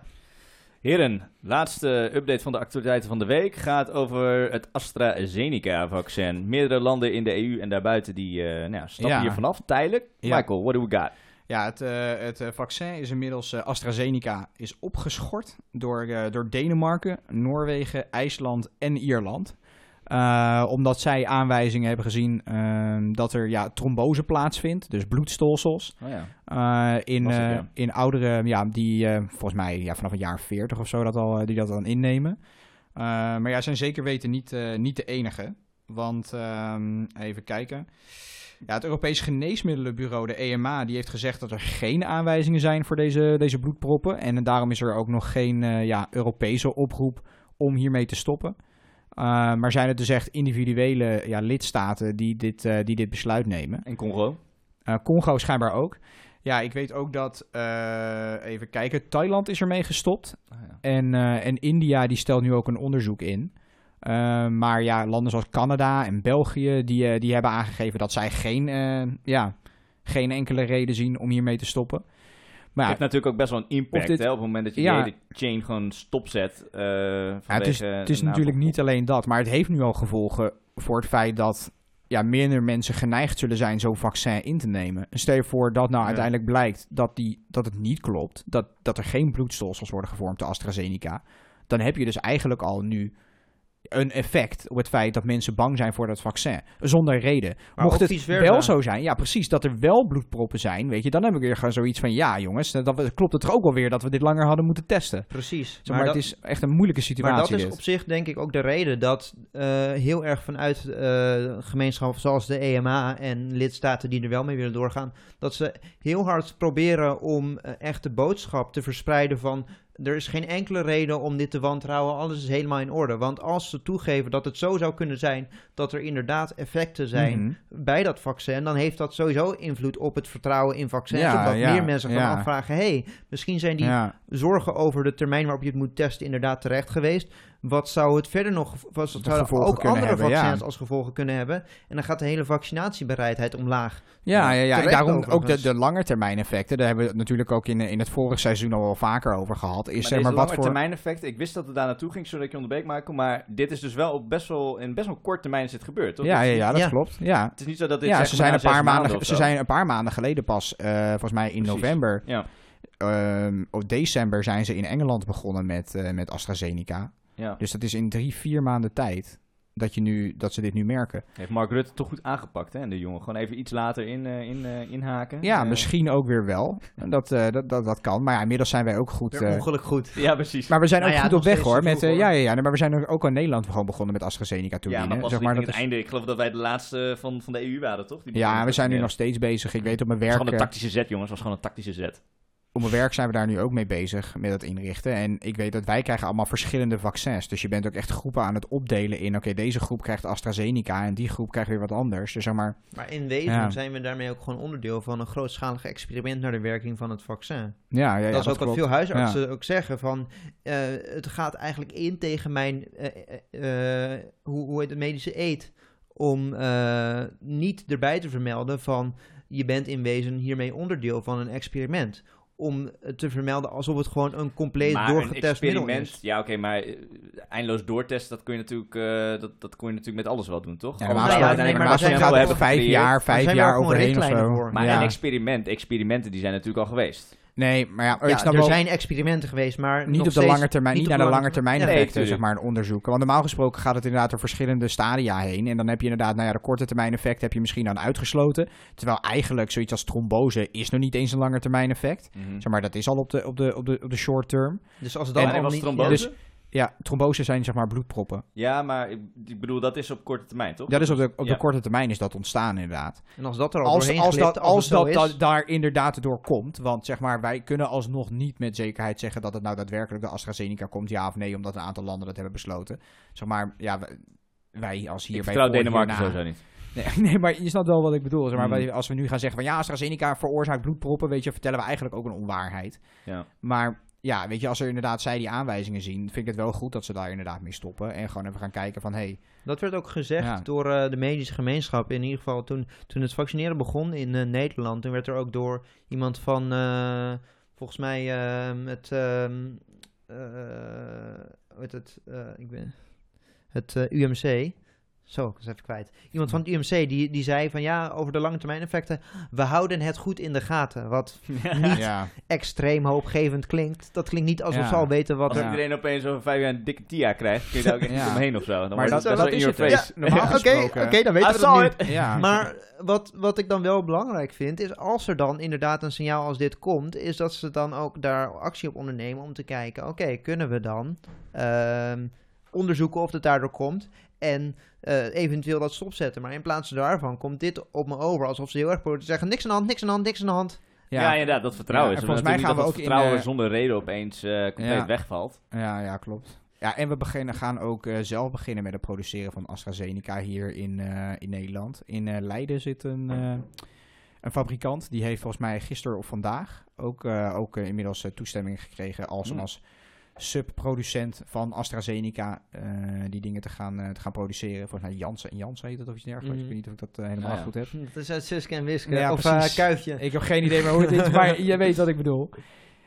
[0.84, 6.50] Heren, laatste update van de actualiteiten van de week gaat over het AstraZeneca-vaccin.
[6.50, 9.22] Meerdere landen in de EU en daarbuiten die eh, nou, ja, stappen Ja.
[9.22, 10.06] hier vanaf, tijdelijk.
[10.20, 10.36] Ja.
[10.36, 11.12] Michael, what do we got?
[11.48, 18.12] Ja, het, eh, het eh, vaccin is inmiddels, AstraZeneca, is opgeschort door, door Denemarken, Noorwegen,
[18.12, 19.56] IJsland en Ierland.
[20.14, 25.96] Eh, omdat zij aanwijzingen hebben gezien ehm, dat er ja, trombose plaatsvindt, dus bloedstolsels.
[26.02, 26.28] Oh ja.
[26.46, 27.70] eh, in, het, eh, ja.
[27.74, 31.46] in ouderen ja, die volgens mij ja, vanaf een jaar 40 of zo dat al,
[31.46, 32.40] die dat dan innemen.
[32.94, 35.54] Maar ja, zijn zeker weten niet, niet de enige.
[35.86, 37.88] Want ehm, even kijken.
[38.68, 42.96] Ja, het Europees Geneesmiddelenbureau, de EMA, die heeft gezegd dat er geen aanwijzingen zijn voor
[42.96, 44.20] deze, deze bloedproppen.
[44.20, 48.56] En daarom is er ook nog geen ja, Europese oproep om hiermee te stoppen.
[49.14, 53.46] Eh, maar zijn het dus echt individuele ja, lidstaten die dit, eh, die dit besluit
[53.46, 53.84] nemen?
[53.84, 54.38] En Congo?
[54.84, 55.98] Eh, Congo schijnbaar ook.
[56.42, 57.48] Ja, ik weet ook dat,
[58.44, 60.36] even kijken, Thailand is ermee gestopt.
[60.52, 60.78] Oh ja.
[60.82, 63.54] En, en India die stelt nu ook een onderzoek in.
[64.50, 68.66] Maar ja, landen zoals Canada en België, die, die hebben aangegeven dat zij geen,
[69.24, 69.56] ja,
[70.04, 72.04] geen enkele reden zien om hiermee te stoppen.
[72.74, 74.76] Maar Het heeft natuurlijk ook best wel een impact dit- hè, op het moment dat
[74.76, 74.98] je Ja.
[74.98, 76.66] de hele chain gewoon stopzet.
[76.72, 79.94] eh ja, het is, het is natuurlijk niet alleen dat, maar het heeft nu al
[79.94, 81.72] gevolgen voor het feit dat
[82.08, 85.08] ja, minder mensen geneigd zullen zijn zo'n vaccin in te nemen.
[85.10, 86.06] En Stel je voor dat nou Ja.
[86.08, 90.40] uiteindelijk blijkt dat, die, dat het niet klopt, dat, dat er geen bloedstolsels worden gevormd
[90.40, 91.24] door AstraZeneca.
[91.68, 93.14] Dan heb je dus eigenlijk al nu
[93.84, 96.62] een effect op het feit dat mensen bang zijn voor dat vaccin.
[96.80, 97.56] Zonder reden.
[97.76, 101.10] Maar Mocht het wel zo zijn, ja precies, dat er wel bloedproppen zijn, weet je,
[101.10, 103.74] dan heb ik weer gewoon zoiets van, ja jongens, dan klopt het toch ook wel
[103.74, 105.26] weer dat we dit langer hadden moeten testen.
[105.28, 105.80] Precies.
[105.84, 107.74] Zeg maar, dat- het is echt een moeilijke situatie Maar dat is dit.
[107.74, 112.48] op zich denk ik ook de reden dat eh, heel erg vanuit eh gemeenschappen zoals
[112.48, 117.22] de EMA en lidstaten die er wel mee willen doorgaan, dat ze heel hard proberen
[117.22, 119.68] om eh, echt de boodschap te verspreiden van
[120.04, 123.18] er is geen enkele reden om dit te wantrouwen, alles is helemaal in orde.
[123.18, 127.40] Want als ze toegeven dat het zo zou kunnen zijn dat er inderdaad effecten zijn
[127.44, 127.54] Mhm.
[127.70, 131.22] bij dat vaccin, dan heeft dat sowieso invloed op het vertrouwen in vaccins.
[131.22, 132.36] Ja, omdat ja, meer mensen gaan ja.
[132.36, 133.90] afvragen, hey, misschien zijn die
[134.30, 137.34] zorgen over de termijn waarop je het moet testen inderdaad terecht geweest.
[137.64, 140.40] Wat zou het verder nog, wat zouden gevolgen ook andere hebben, ja.
[140.40, 141.56] vaccins als gevolgen kunnen hebben?
[141.88, 144.02] En dan gaat de hele vaccinatiebereidheid omlaag.
[144.24, 144.82] Ja, ja, ja.
[144.84, 146.78] En daarom ook de, de langetermijn effecten.
[146.78, 149.56] Daar hebben we het natuurlijk ook in, in het vorige seizoen al wel vaker over
[149.56, 149.88] gehad.
[149.88, 150.64] Is Maar zeg maar deze wat voor.
[150.64, 153.14] termijn effect, ik wist dat het daar naartoe ging, zodat ik je onderbreek, Michael.
[153.14, 155.84] Maar dit is dus wel op best wel, in best wel kort termijn is dit
[155.84, 156.26] gebeurd, toch?
[156.26, 156.90] Ja, Het ja, dat Ja.
[156.90, 157.18] klopt.
[157.20, 159.58] Ja, Het is niet zo dat dit ja ze, zijn een paar maanden, ze zijn
[159.58, 161.82] een paar maanden geleden pas, eh, volgens mij in Precies.
[161.82, 162.46] november, Ja,
[162.98, 167.12] ehm of december, zijn ze in Engeland begonnen met, eh, met AstraZeneca.
[167.36, 167.56] Ja.
[167.58, 169.42] Dus dat is in drie, vier maanden tijd
[169.76, 171.24] dat, je nu, dat ze dit nu merken.
[171.34, 172.80] Heeft Mark Rutte toch goed aangepakt, hè?
[172.80, 175.38] En de jongen gewoon even iets later in, eh, in, eh, inhaken.
[175.42, 176.82] Ja, Eh, misschien ook weer wel.
[177.06, 178.24] Dat, eh, dat, dat, dat kan.
[178.24, 179.42] Maar ja, inmiddels zijn wij ook goed.
[179.42, 180.12] Ongeluk goed.
[180.16, 180.68] Ja, precies.
[180.68, 181.84] maar we zijn Nou ook ja, goed op weg hoor.
[181.84, 182.18] Met, vroeg, eh, hoor.
[182.18, 184.92] ja, ja, ja, maar we zijn ook in Nederland gewoon begonnen met AstraZeneca toen.
[184.92, 185.98] ja, maar pas zeg maar, dat het is, einde.
[185.98, 188.24] Ik geloof dat wij de laatste van, van de EU waren, toch?
[188.24, 189.74] Die ja, we zijn nu nog steeds bezig.
[189.74, 190.48] Ik weet op mijn Het was werk.
[190.48, 191.30] gewoon een tactische zet, jongens.
[191.30, 192.22] Het was gewoon een tactische zet.
[192.74, 195.14] Op mijn werk zijn we daar nu ook mee bezig met het inrichten.
[195.14, 197.48] En ik weet dat wij krijgen allemaal verschillende vaccins.
[197.48, 199.36] Dus je bent ook echt groepen aan het opdelen in...
[199.36, 202.34] oké, deze groep krijgt AstraZeneca en die groep krijgt weer wat anders.
[202.34, 202.76] Dus zeg maar...
[202.96, 203.70] Maar in wezen Ja.
[203.70, 207.22] zijn we daarmee ook gewoon onderdeel van een grootschalig experiment naar de werking van het
[207.22, 207.74] vaccin.
[207.88, 208.78] Ja, ja, ja dat is ook wat klopt.
[208.78, 210.30] veel huisartsen ook zeggen van
[210.64, 215.72] eh, het gaat eigenlijk in tegen mijn eh, eh, hoe, hoe heet het medische eet
[216.14, 216.56] om
[217.40, 219.16] niet erbij te vermelden van
[219.48, 222.24] je bent in wezen hiermee onderdeel van een experiment.
[222.56, 226.18] Om te vermelden alsof het gewoon een compleet maar doorgetest een middel experiment, is.
[226.22, 226.96] ja oké, maar eh,
[227.50, 230.62] eindeloos doortesten, dat kun je natuurlijk, eh, dat, dat kon je natuurlijk met alles wel
[230.62, 231.00] doen, toch?
[231.00, 234.56] Ja, we ja, nee, uiteindelijk maar vijf jaar, vijf jaar overheen of zo.
[234.56, 234.74] voor.
[234.74, 234.96] Maar ja.
[234.96, 237.38] een experiment, experimenten die zijn natuurlijk al geweest.
[237.56, 238.68] Nee, maar ja, Ja, ik snap er wel...
[238.68, 241.80] zijn experimenten geweest, maar Niet op de lange termijn, niet, naar de lange termijn.
[241.80, 243.12] Nee, effecten, zeg maar, een onderzoeken.
[243.12, 245.68] Want normaal gesproken gaat het inderdaad door verschillende stadia heen.
[245.68, 248.00] En dan heb je inderdaad, nou ja, de korte termijn effect heb je misschien dan
[248.00, 248.70] uitgesloten.
[248.96, 252.30] Terwijl eigenlijk zoiets als trombose is nog niet eens een lange termijn effect.
[252.34, 252.60] Mhm.
[252.60, 254.80] Zeg maar, dat is al op de, op de, op de, op de short term.
[254.98, 255.82] Dus als het En dan Wanneer al was niet...
[255.82, 256.10] trombose?
[256.10, 256.30] Dus-
[256.74, 258.44] Ja, trombose zijn zeg maar bloedproppen.
[258.54, 260.90] Ja, maar ik, ik bedoel, dat is op korte termijn, toch?
[260.90, 261.56] Dat is op de, op de Ja.
[261.58, 263.22] korte termijn is dat ontstaan inderdaad.
[263.38, 265.26] En als dat er al Als, doorheen als glipt, dat, als als het zo dat,
[265.30, 269.20] is, da- daar inderdaad door komt, want zeg maar, wij kunnen alsnog niet met zekerheid
[269.20, 272.26] zeggen dat het nou daadwerkelijk de AstraZeneca komt, ja of nee, omdat een aantal landen
[272.26, 273.00] dat hebben besloten.
[273.34, 274.18] Zeg maar, ja, wij-
[274.72, 276.64] wij als hier ik bij vertrouw Voor Denemarken hierna- sowieso niet.
[276.96, 278.48] Nee, nee, maar je snapt wel wat ik bedoel.
[278.48, 278.78] Zeg maar, Hmm.
[278.78, 281.86] wij- als we nu gaan zeggen van ja, AstraZeneca veroorzaakt bloedproppen, weet je, vertellen we
[281.86, 283.00] eigenlijk ook een onwaarheid.
[283.26, 283.46] Ja.
[283.60, 286.72] Maar ja, weet je, als er inderdaad zij die aanwijzingen zien, vind ik het wel
[286.72, 288.14] goed dat ze daar inderdaad mee stoppen.
[288.14, 290.60] En gewoon even gaan kijken van, hé, hey, Dat werd ook gezegd Ja.
[290.62, 292.12] door eh, de medische gemeenschap.
[292.12, 295.02] In ieder geval toen, toen het vaccineren begon in eh, Nederland.
[295.02, 297.34] Toen werd er ook door iemand van, eh,
[297.76, 299.66] volgens mij, ehm, het, ehm,
[300.26, 300.36] eh,
[301.80, 302.18] het,
[302.58, 302.94] ik ben,
[303.70, 304.72] het UMC.
[305.24, 306.10] Zo, ik was even kwijt.
[306.32, 309.22] Iemand van het UMC die, die zei van ja, over de lange termijn effecten,
[309.52, 311.10] we houden het goed in de gaten.
[311.10, 311.40] Wat
[311.82, 314.10] niet ja, extreem hoopgevend klinkt.
[314.14, 314.88] Dat klinkt niet alsof Ja.
[314.88, 315.64] ze al weten wat Als er...
[315.66, 318.24] Iedereen opeens over vijf jaar een dikke TIA krijgt, kun je daar ook echt Ja.
[318.26, 318.88] niet omheen of zo.
[318.88, 320.12] Dan Maar dat- het dat best is het, face.
[320.16, 322.14] normaal Oké, oké, dan weten I we dat nu.
[322.40, 326.48] Maar wat, wat ik dan wel belangrijk vind, is als er dan inderdaad een signaal
[326.48, 330.08] als dit komt, is dat ze dan ook daar actie op ondernemen om te kijken,
[330.08, 331.18] oké, kunnen we dan
[331.52, 332.26] ehm,
[332.72, 334.10] onderzoeken of het daardoor komt
[334.40, 336.42] en eh, eventueel dat stopzetten.
[336.42, 339.26] Maar in plaats daarvan komt dit op me over alsof ze heel erg proberen te
[339.32, 340.80] zeggen, niks aan de hand, niks aan de hand, niks aan de hand.
[341.10, 342.12] Ja, inderdaad, dat vertrouwen.
[342.12, 343.96] Ja, is en volgens mij Natuurlijk gaan we dat ook in, vertrouwen eh, zonder reden
[343.96, 345.06] opeens eh, compleet Ja.
[345.06, 345.60] wegvalt.
[345.70, 346.62] Ja, ja, klopt.
[346.80, 350.76] Ja, en we beginnen, gaan ook eh, zelf beginnen met het produceren van AstraZeneca hier
[350.76, 352.02] in, eh, in Nederland.
[352.06, 353.54] In eh, Leiden zit een, eh,
[354.42, 359.28] een fabrikant, die heeft volgens mij gisteren of vandaag ook, eh, ook inmiddels toestemming gekregen
[359.28, 359.60] als, Hmm.
[359.60, 359.82] als
[360.36, 362.82] subproducent van AstraZeneca eh,
[363.30, 364.90] die dingen te gaan, eh, te gaan produceren.
[364.90, 366.62] Volgens mij Janssen en Janssen heet het of iets dergelijks.
[366.62, 366.64] Mhm.
[366.64, 367.64] Ik weet niet of ik dat eh, helemaal ja.
[367.64, 367.88] goed heb.
[368.14, 370.16] Dat is uit Suske en Wiske, Ja, of Kuifje.
[370.20, 372.50] Ik heb geen idee meer hoe het is, maar je weet wat ik bedoel.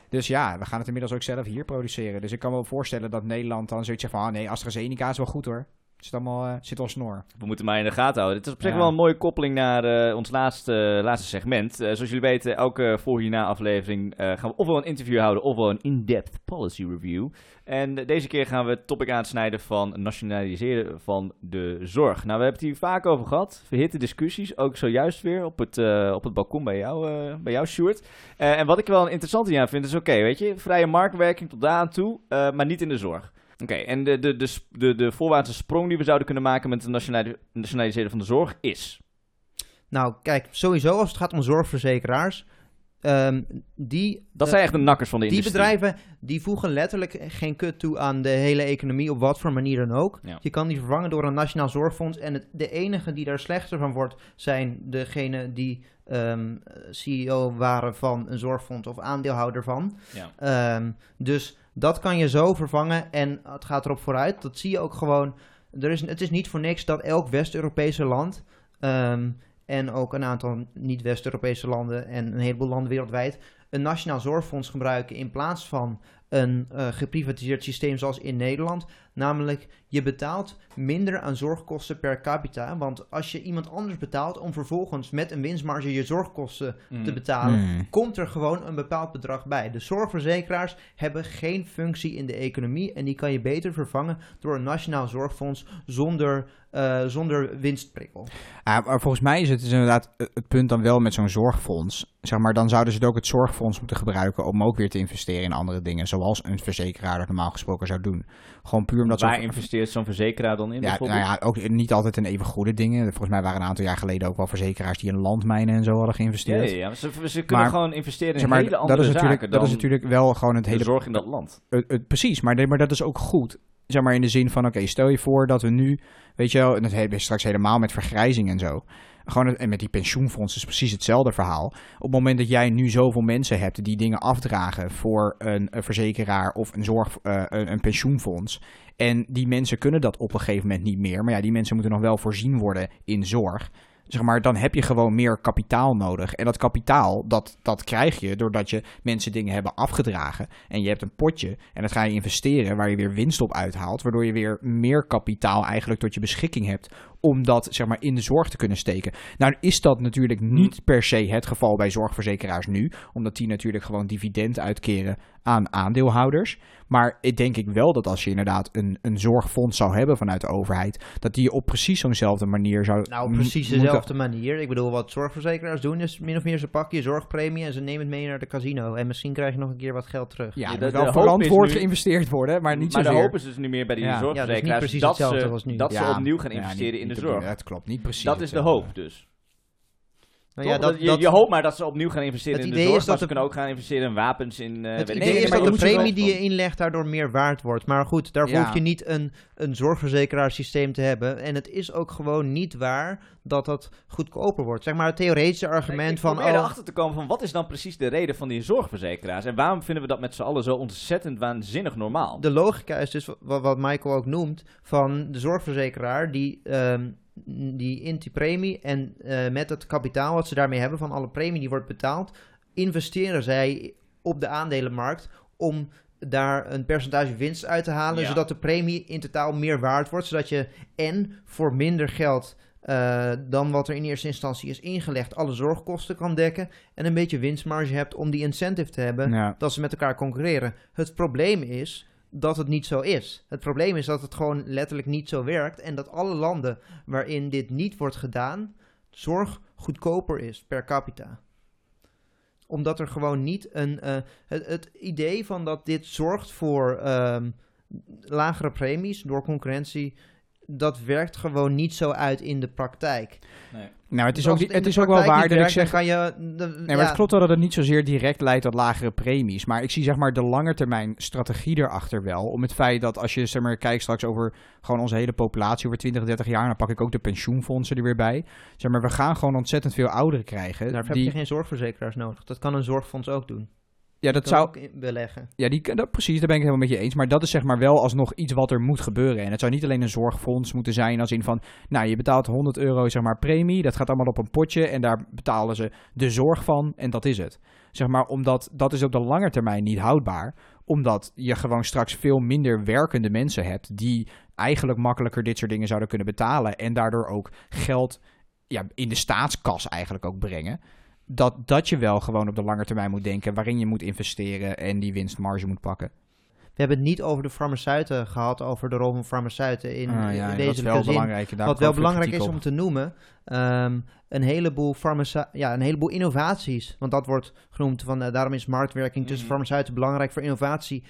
[0.08, 2.20] Dus ja, we gaan het inmiddels ook zelf hier produceren.
[2.20, 4.24] Dus ik kan me wel voorstellen dat Nederland dan zoiets zegt van...
[4.24, 5.66] Ah nee, AstraZeneca is wel goed hoor.
[6.06, 7.24] Zit allemaal, eh, zit al snor.
[7.38, 8.36] We moeten maar in de gaten houden.
[8.36, 8.76] Dit is op zich Ja.
[8.76, 11.72] wel een mooie koppeling naar eh, ons laatste, laatste segment.
[11.80, 15.42] Eh, zoals jullie weten, elke voor hierna aflevering eh, gaan we ofwel een interview houden
[15.42, 17.28] ofwel een in-depth policy review.
[17.64, 22.24] En eh, deze keer gaan we het topic aansnijden van nationaliseren van de zorg.
[22.24, 23.62] Nou, we hebben het hier vaak over gehad.
[23.66, 27.52] Verhitte discussies, ook zojuist weer op het, eh, op het balkon bij jou, eh bij
[27.52, 28.06] jou Sjoerd.
[28.36, 31.50] Eh, en wat ik wel een interessante hieraan vind is, oké, weet je, vrije marktwerking
[31.50, 33.32] tot daar aan toe, eh, maar niet in de zorg.
[33.62, 36.82] Oké, en de, de, de, de, de voorwaartse sprong die we zouden kunnen maken met
[36.82, 39.00] het nationali- nationaliseren van de zorg is.
[39.88, 42.46] Nou, kijk, sowieso als het gaat om zorgverzekeraars,
[43.00, 43.42] ehm,
[43.74, 44.28] die...
[44.32, 45.62] Dat eh, zijn echt de nakkers van de Die industrie.
[45.62, 49.86] bedrijven die voegen letterlijk geen kut toe aan de hele economie, op wat voor manier
[49.86, 50.20] dan ook.
[50.22, 50.38] Ja.
[50.42, 52.18] Je kan die vervangen door een nationaal zorgfonds.
[52.18, 56.54] En het, de enige die daar slechter van wordt, zijn degenen die ehm,
[56.90, 59.96] CEO waren van een zorgfonds of aandeelhouder van.
[60.14, 60.30] Ja.
[60.76, 64.42] Ehm, dus dat kan je zo vervangen en het gaat erop vooruit.
[64.42, 65.34] Dat zie je ook gewoon.
[65.80, 68.44] Er is, het is niet voor niks dat elk West-Europese land
[68.80, 69.30] ehm,
[69.64, 73.38] en ook een aantal niet-West-Europese landen en een heleboel landen wereldwijd
[73.70, 78.86] een nationaal zorgfonds gebruiken in plaats van een eh, geprivatiseerd systeem zoals in Nederland.
[79.16, 82.76] Namelijk, je betaalt minder aan zorgkosten per capita.
[82.76, 87.04] Want als je iemand anders betaalt om vervolgens met een winstmarge je zorgkosten Mhm.
[87.04, 87.90] te betalen, Hmm.
[87.90, 89.70] komt er gewoon een bepaald bedrag bij.
[89.70, 94.54] De zorgverzekeraars hebben geen functie in de economie en die kan je beter vervangen door
[94.54, 98.26] een nationaal zorgfonds zonder, eh, zonder winstprikkel.
[98.64, 101.28] Ja, maar volgens mij is het dus inderdaad het het punt dan wel met zo'n
[101.28, 102.14] zorgfonds.
[102.20, 104.98] Zeg maar, dan zouden ze het ook het zorgfonds moeten gebruiken om ook weer te
[104.98, 106.06] investeren in andere dingen.
[106.08, 108.24] Zoals een verzekeraar dat normaal gesproken zou doen.
[108.66, 110.82] Gewoon puur omdat Waar investeert zo'n verzekeraar dan in?
[110.82, 113.04] Ja, nou ja, ook niet altijd in even goede dingen.
[113.04, 115.96] Volgens mij waren een aantal jaar geleden ook wel verzekeraars die in landmijnen en zo
[115.96, 116.70] hadden geïnvesteerd.
[116.70, 116.94] ja, ja.
[116.94, 119.58] Ze, ze kunnen Maar- gewoon investeren in Zeg maar, hele andere dat, is natuurlijk, zaken
[119.58, 121.60] dat is natuurlijk wel gewoon het de hele zorg in dat land.
[121.68, 123.58] het- het- precies, maar dat is ook goed.
[123.86, 125.98] Zeg maar in de zin van, oké, stel je voor dat we nu,
[126.34, 128.84] weet je wel, en dat hebben we straks helemaal met vergrijzing en zo.
[129.24, 131.66] Gewoon, en met die pensioenfondsen is precies hetzelfde verhaal.
[131.66, 135.82] Op het moment dat jij nu zoveel mensen hebt die dingen afdragen voor een, een
[135.82, 138.62] verzekeraar of een, zorg, eh, een, een pensioenfonds.
[138.96, 141.24] En die mensen kunnen dat op een gegeven moment niet meer.
[141.24, 143.70] Maar ja, die mensen moeten nog wel voorzien worden in zorg.
[144.08, 146.34] Zeg maar, dan heb je gewoon meer kapitaal nodig.
[146.34, 150.48] En dat kapitaal, dat, dat krijg je doordat je mensen dingen hebben afgedragen.
[150.68, 153.52] En je hebt een potje en dat ga je investeren waar je weer winst op
[153.52, 154.02] uithaalt.
[154.02, 156.94] Waardoor je weer meer kapitaal eigenlijk tot je beschikking hebt
[157.26, 159.12] om dat zeg maar in de zorg te kunnen steken.
[159.38, 163.84] Nou is dat natuurlijk niet per se het geval bij zorgverzekeraars nu, omdat die natuurlijk
[163.84, 166.58] gewoon dividend uitkeren aan aandeelhouders.
[166.86, 170.40] Maar ik denk ik wel dat als je inderdaad een, een zorgfonds zou hebben vanuit
[170.40, 174.60] de overheid, dat die op precies zo'nzelfde manier zou Nou, precies moeten- dezelfde manier.
[174.60, 177.80] Ik bedoel, wat zorgverzekeraars doen is min of meer ze pakken je zorgpremie en ze
[177.80, 178.94] nemen het mee naar de casino.
[178.94, 180.54] En misschien krijg je nog een keer wat geld terug.
[180.54, 183.22] Ja, Ja, er de wel verantwoord nu- geïnvesteerd worden, maar niet maar de zozeer.
[183.24, 184.18] hoop is dus nu meer bij die Ja.
[184.18, 185.76] zorgverzekeraars Ja, dus niet precies dat, hetzelfde ze, als nu.
[185.76, 187.44] dat ze opnieuw gaan ja, investeren niet- in de zorg.
[187.44, 188.24] Dat klopt, niet precies.
[188.24, 189.26] Dat is de hoop dus.
[190.56, 192.72] Nou ja, dat, je, dat- je hoopt maar dat ze opnieuw gaan investeren in de
[192.72, 194.84] idee zorg, is dat ze kunnen ook gaan investeren in wapens, in...
[194.84, 197.86] eh, het ik idee is dat de premie die je inlegt daardoor meer waard wordt.
[197.86, 198.64] Maar goed, daarvoor Ja.
[198.64, 201.38] hoef je niet een, een zorgverzekeraarsysteem te hebben.
[201.38, 204.84] En het is ook gewoon niet waar dat dat goedkoper wordt.
[204.84, 206.38] Zeg maar het theoretische argument ik van...
[206.38, 209.54] oh, erachter te komen van wat is dan precies de reden van die zorgverzekeraars en
[209.54, 212.40] waarom vinden we dat met z'n allen zo ontzettend waanzinnig normaal?
[212.40, 217.08] de logica is dus wat, wat Michael ook noemt van de zorgverzekeraar die, ehm,
[217.44, 221.28] die int die premie en eh, met het kapitaal wat ze daarmee hebben van alle
[221.28, 222.30] premie die wordt betaald,
[222.74, 228.28] investeren zij op de aandelenmarkt om daar een percentage winst uit te halen, Ja.
[228.28, 233.32] zodat de premie in totaal meer waard wordt, zodat je en voor minder geld eh,
[233.48, 237.38] dan wat er in eerste instantie is ingelegd alle zorgkosten kan dekken en een beetje
[237.38, 239.54] winstmarge hebt om die incentive te hebben Ja.
[239.58, 240.74] dat ze met elkaar concurreren.
[240.92, 243.44] Het probleem is dat het niet zo is.
[243.48, 247.48] Het probleem is dat het gewoon letterlijk niet zo werkt en dat alle landen waarin
[247.48, 248.74] dit niet wordt gedaan,
[249.10, 251.40] zorg goedkoper is per capita.
[252.66, 254.00] Omdat er gewoon niet een.
[254.00, 254.16] eh,
[254.46, 257.50] het, het idee van dat dit zorgt voor ehm,
[258.20, 260.14] lagere premies door concurrentie.
[260.66, 263.38] Dat werkt gewoon niet zo uit in de praktijk.
[263.72, 263.88] Nee.
[264.08, 265.90] Nou, het is Dus ook, het is ook wel waar dat ik zeg...
[265.90, 266.34] kan je.
[266.38, 269.10] de- Nee, maar ja, het klopt wel dat het niet zozeer direct leidt tot lagere
[269.10, 269.64] premies.
[269.64, 272.44] Maar ik zie zeg maar de langetermijn strategie erachter wel.
[272.46, 275.86] Om het feit dat als je zeg maar kijkt straks over gewoon onze hele populatie
[275.86, 276.66] over 20, 30 jaar.
[276.66, 278.44] Dan pak ik ook de pensioenfondsen er weer bij.
[278.76, 280.92] Zeg maar, we gaan gewoon ontzettend veel ouderen krijgen.
[280.92, 282.44] Daarvoor die, heb je geen zorgverzekeraars nodig.
[282.44, 283.68] Dat kan een zorgfonds ook doen.
[284.18, 285.48] Ja, dat zou, ook beleggen.
[285.56, 287.14] Ja, die, dat, precies, daar ben ik het helemaal met je eens.
[287.14, 289.44] Maar dat is zeg maar wel alsnog iets wat er moet gebeuren.
[289.44, 291.60] En het zou niet alleen een zorgfonds moeten zijn als in van...
[291.88, 293.82] Nou, je betaalt 100 euro zeg maar premie.
[293.82, 294.88] Dat gaat allemaal op een potje.
[294.88, 296.92] En daar betalen ze de zorg van.
[296.96, 297.60] En dat is het.
[297.90, 300.54] Zeg maar, omdat dat is op de lange termijn niet houdbaar.
[300.84, 303.96] Omdat je gewoon straks veel minder werkende mensen hebt...
[303.96, 306.76] die eigenlijk makkelijker dit soort dingen zouden kunnen betalen.
[306.76, 308.20] En daardoor ook geld
[308.66, 310.80] ja, in de staatskas eigenlijk ook brengen
[311.26, 314.76] dat, dat je wel gewoon op de lange termijn moet denken waarin je moet investeren
[314.76, 316.10] en die winstmarge moet pakken.
[316.46, 320.14] We hebben het niet over de farmaceuten gehad, over de rol van farmaceuten in, Ah,
[320.14, 321.50] ja, in en deze dat is wel belangrijk.
[321.50, 322.48] Wat wel belangrijk is op.
[322.48, 323.14] om te noemen,
[323.44, 324.94] ehm, een, heleboel
[325.52, 326.96] ja, een heleboel innovaties.
[326.98, 329.54] Want dat wordt genoemd, van, eh, daarom is marktwerking tussen Mhm.
[329.56, 331.04] farmaceuten belangrijk voor innovatie.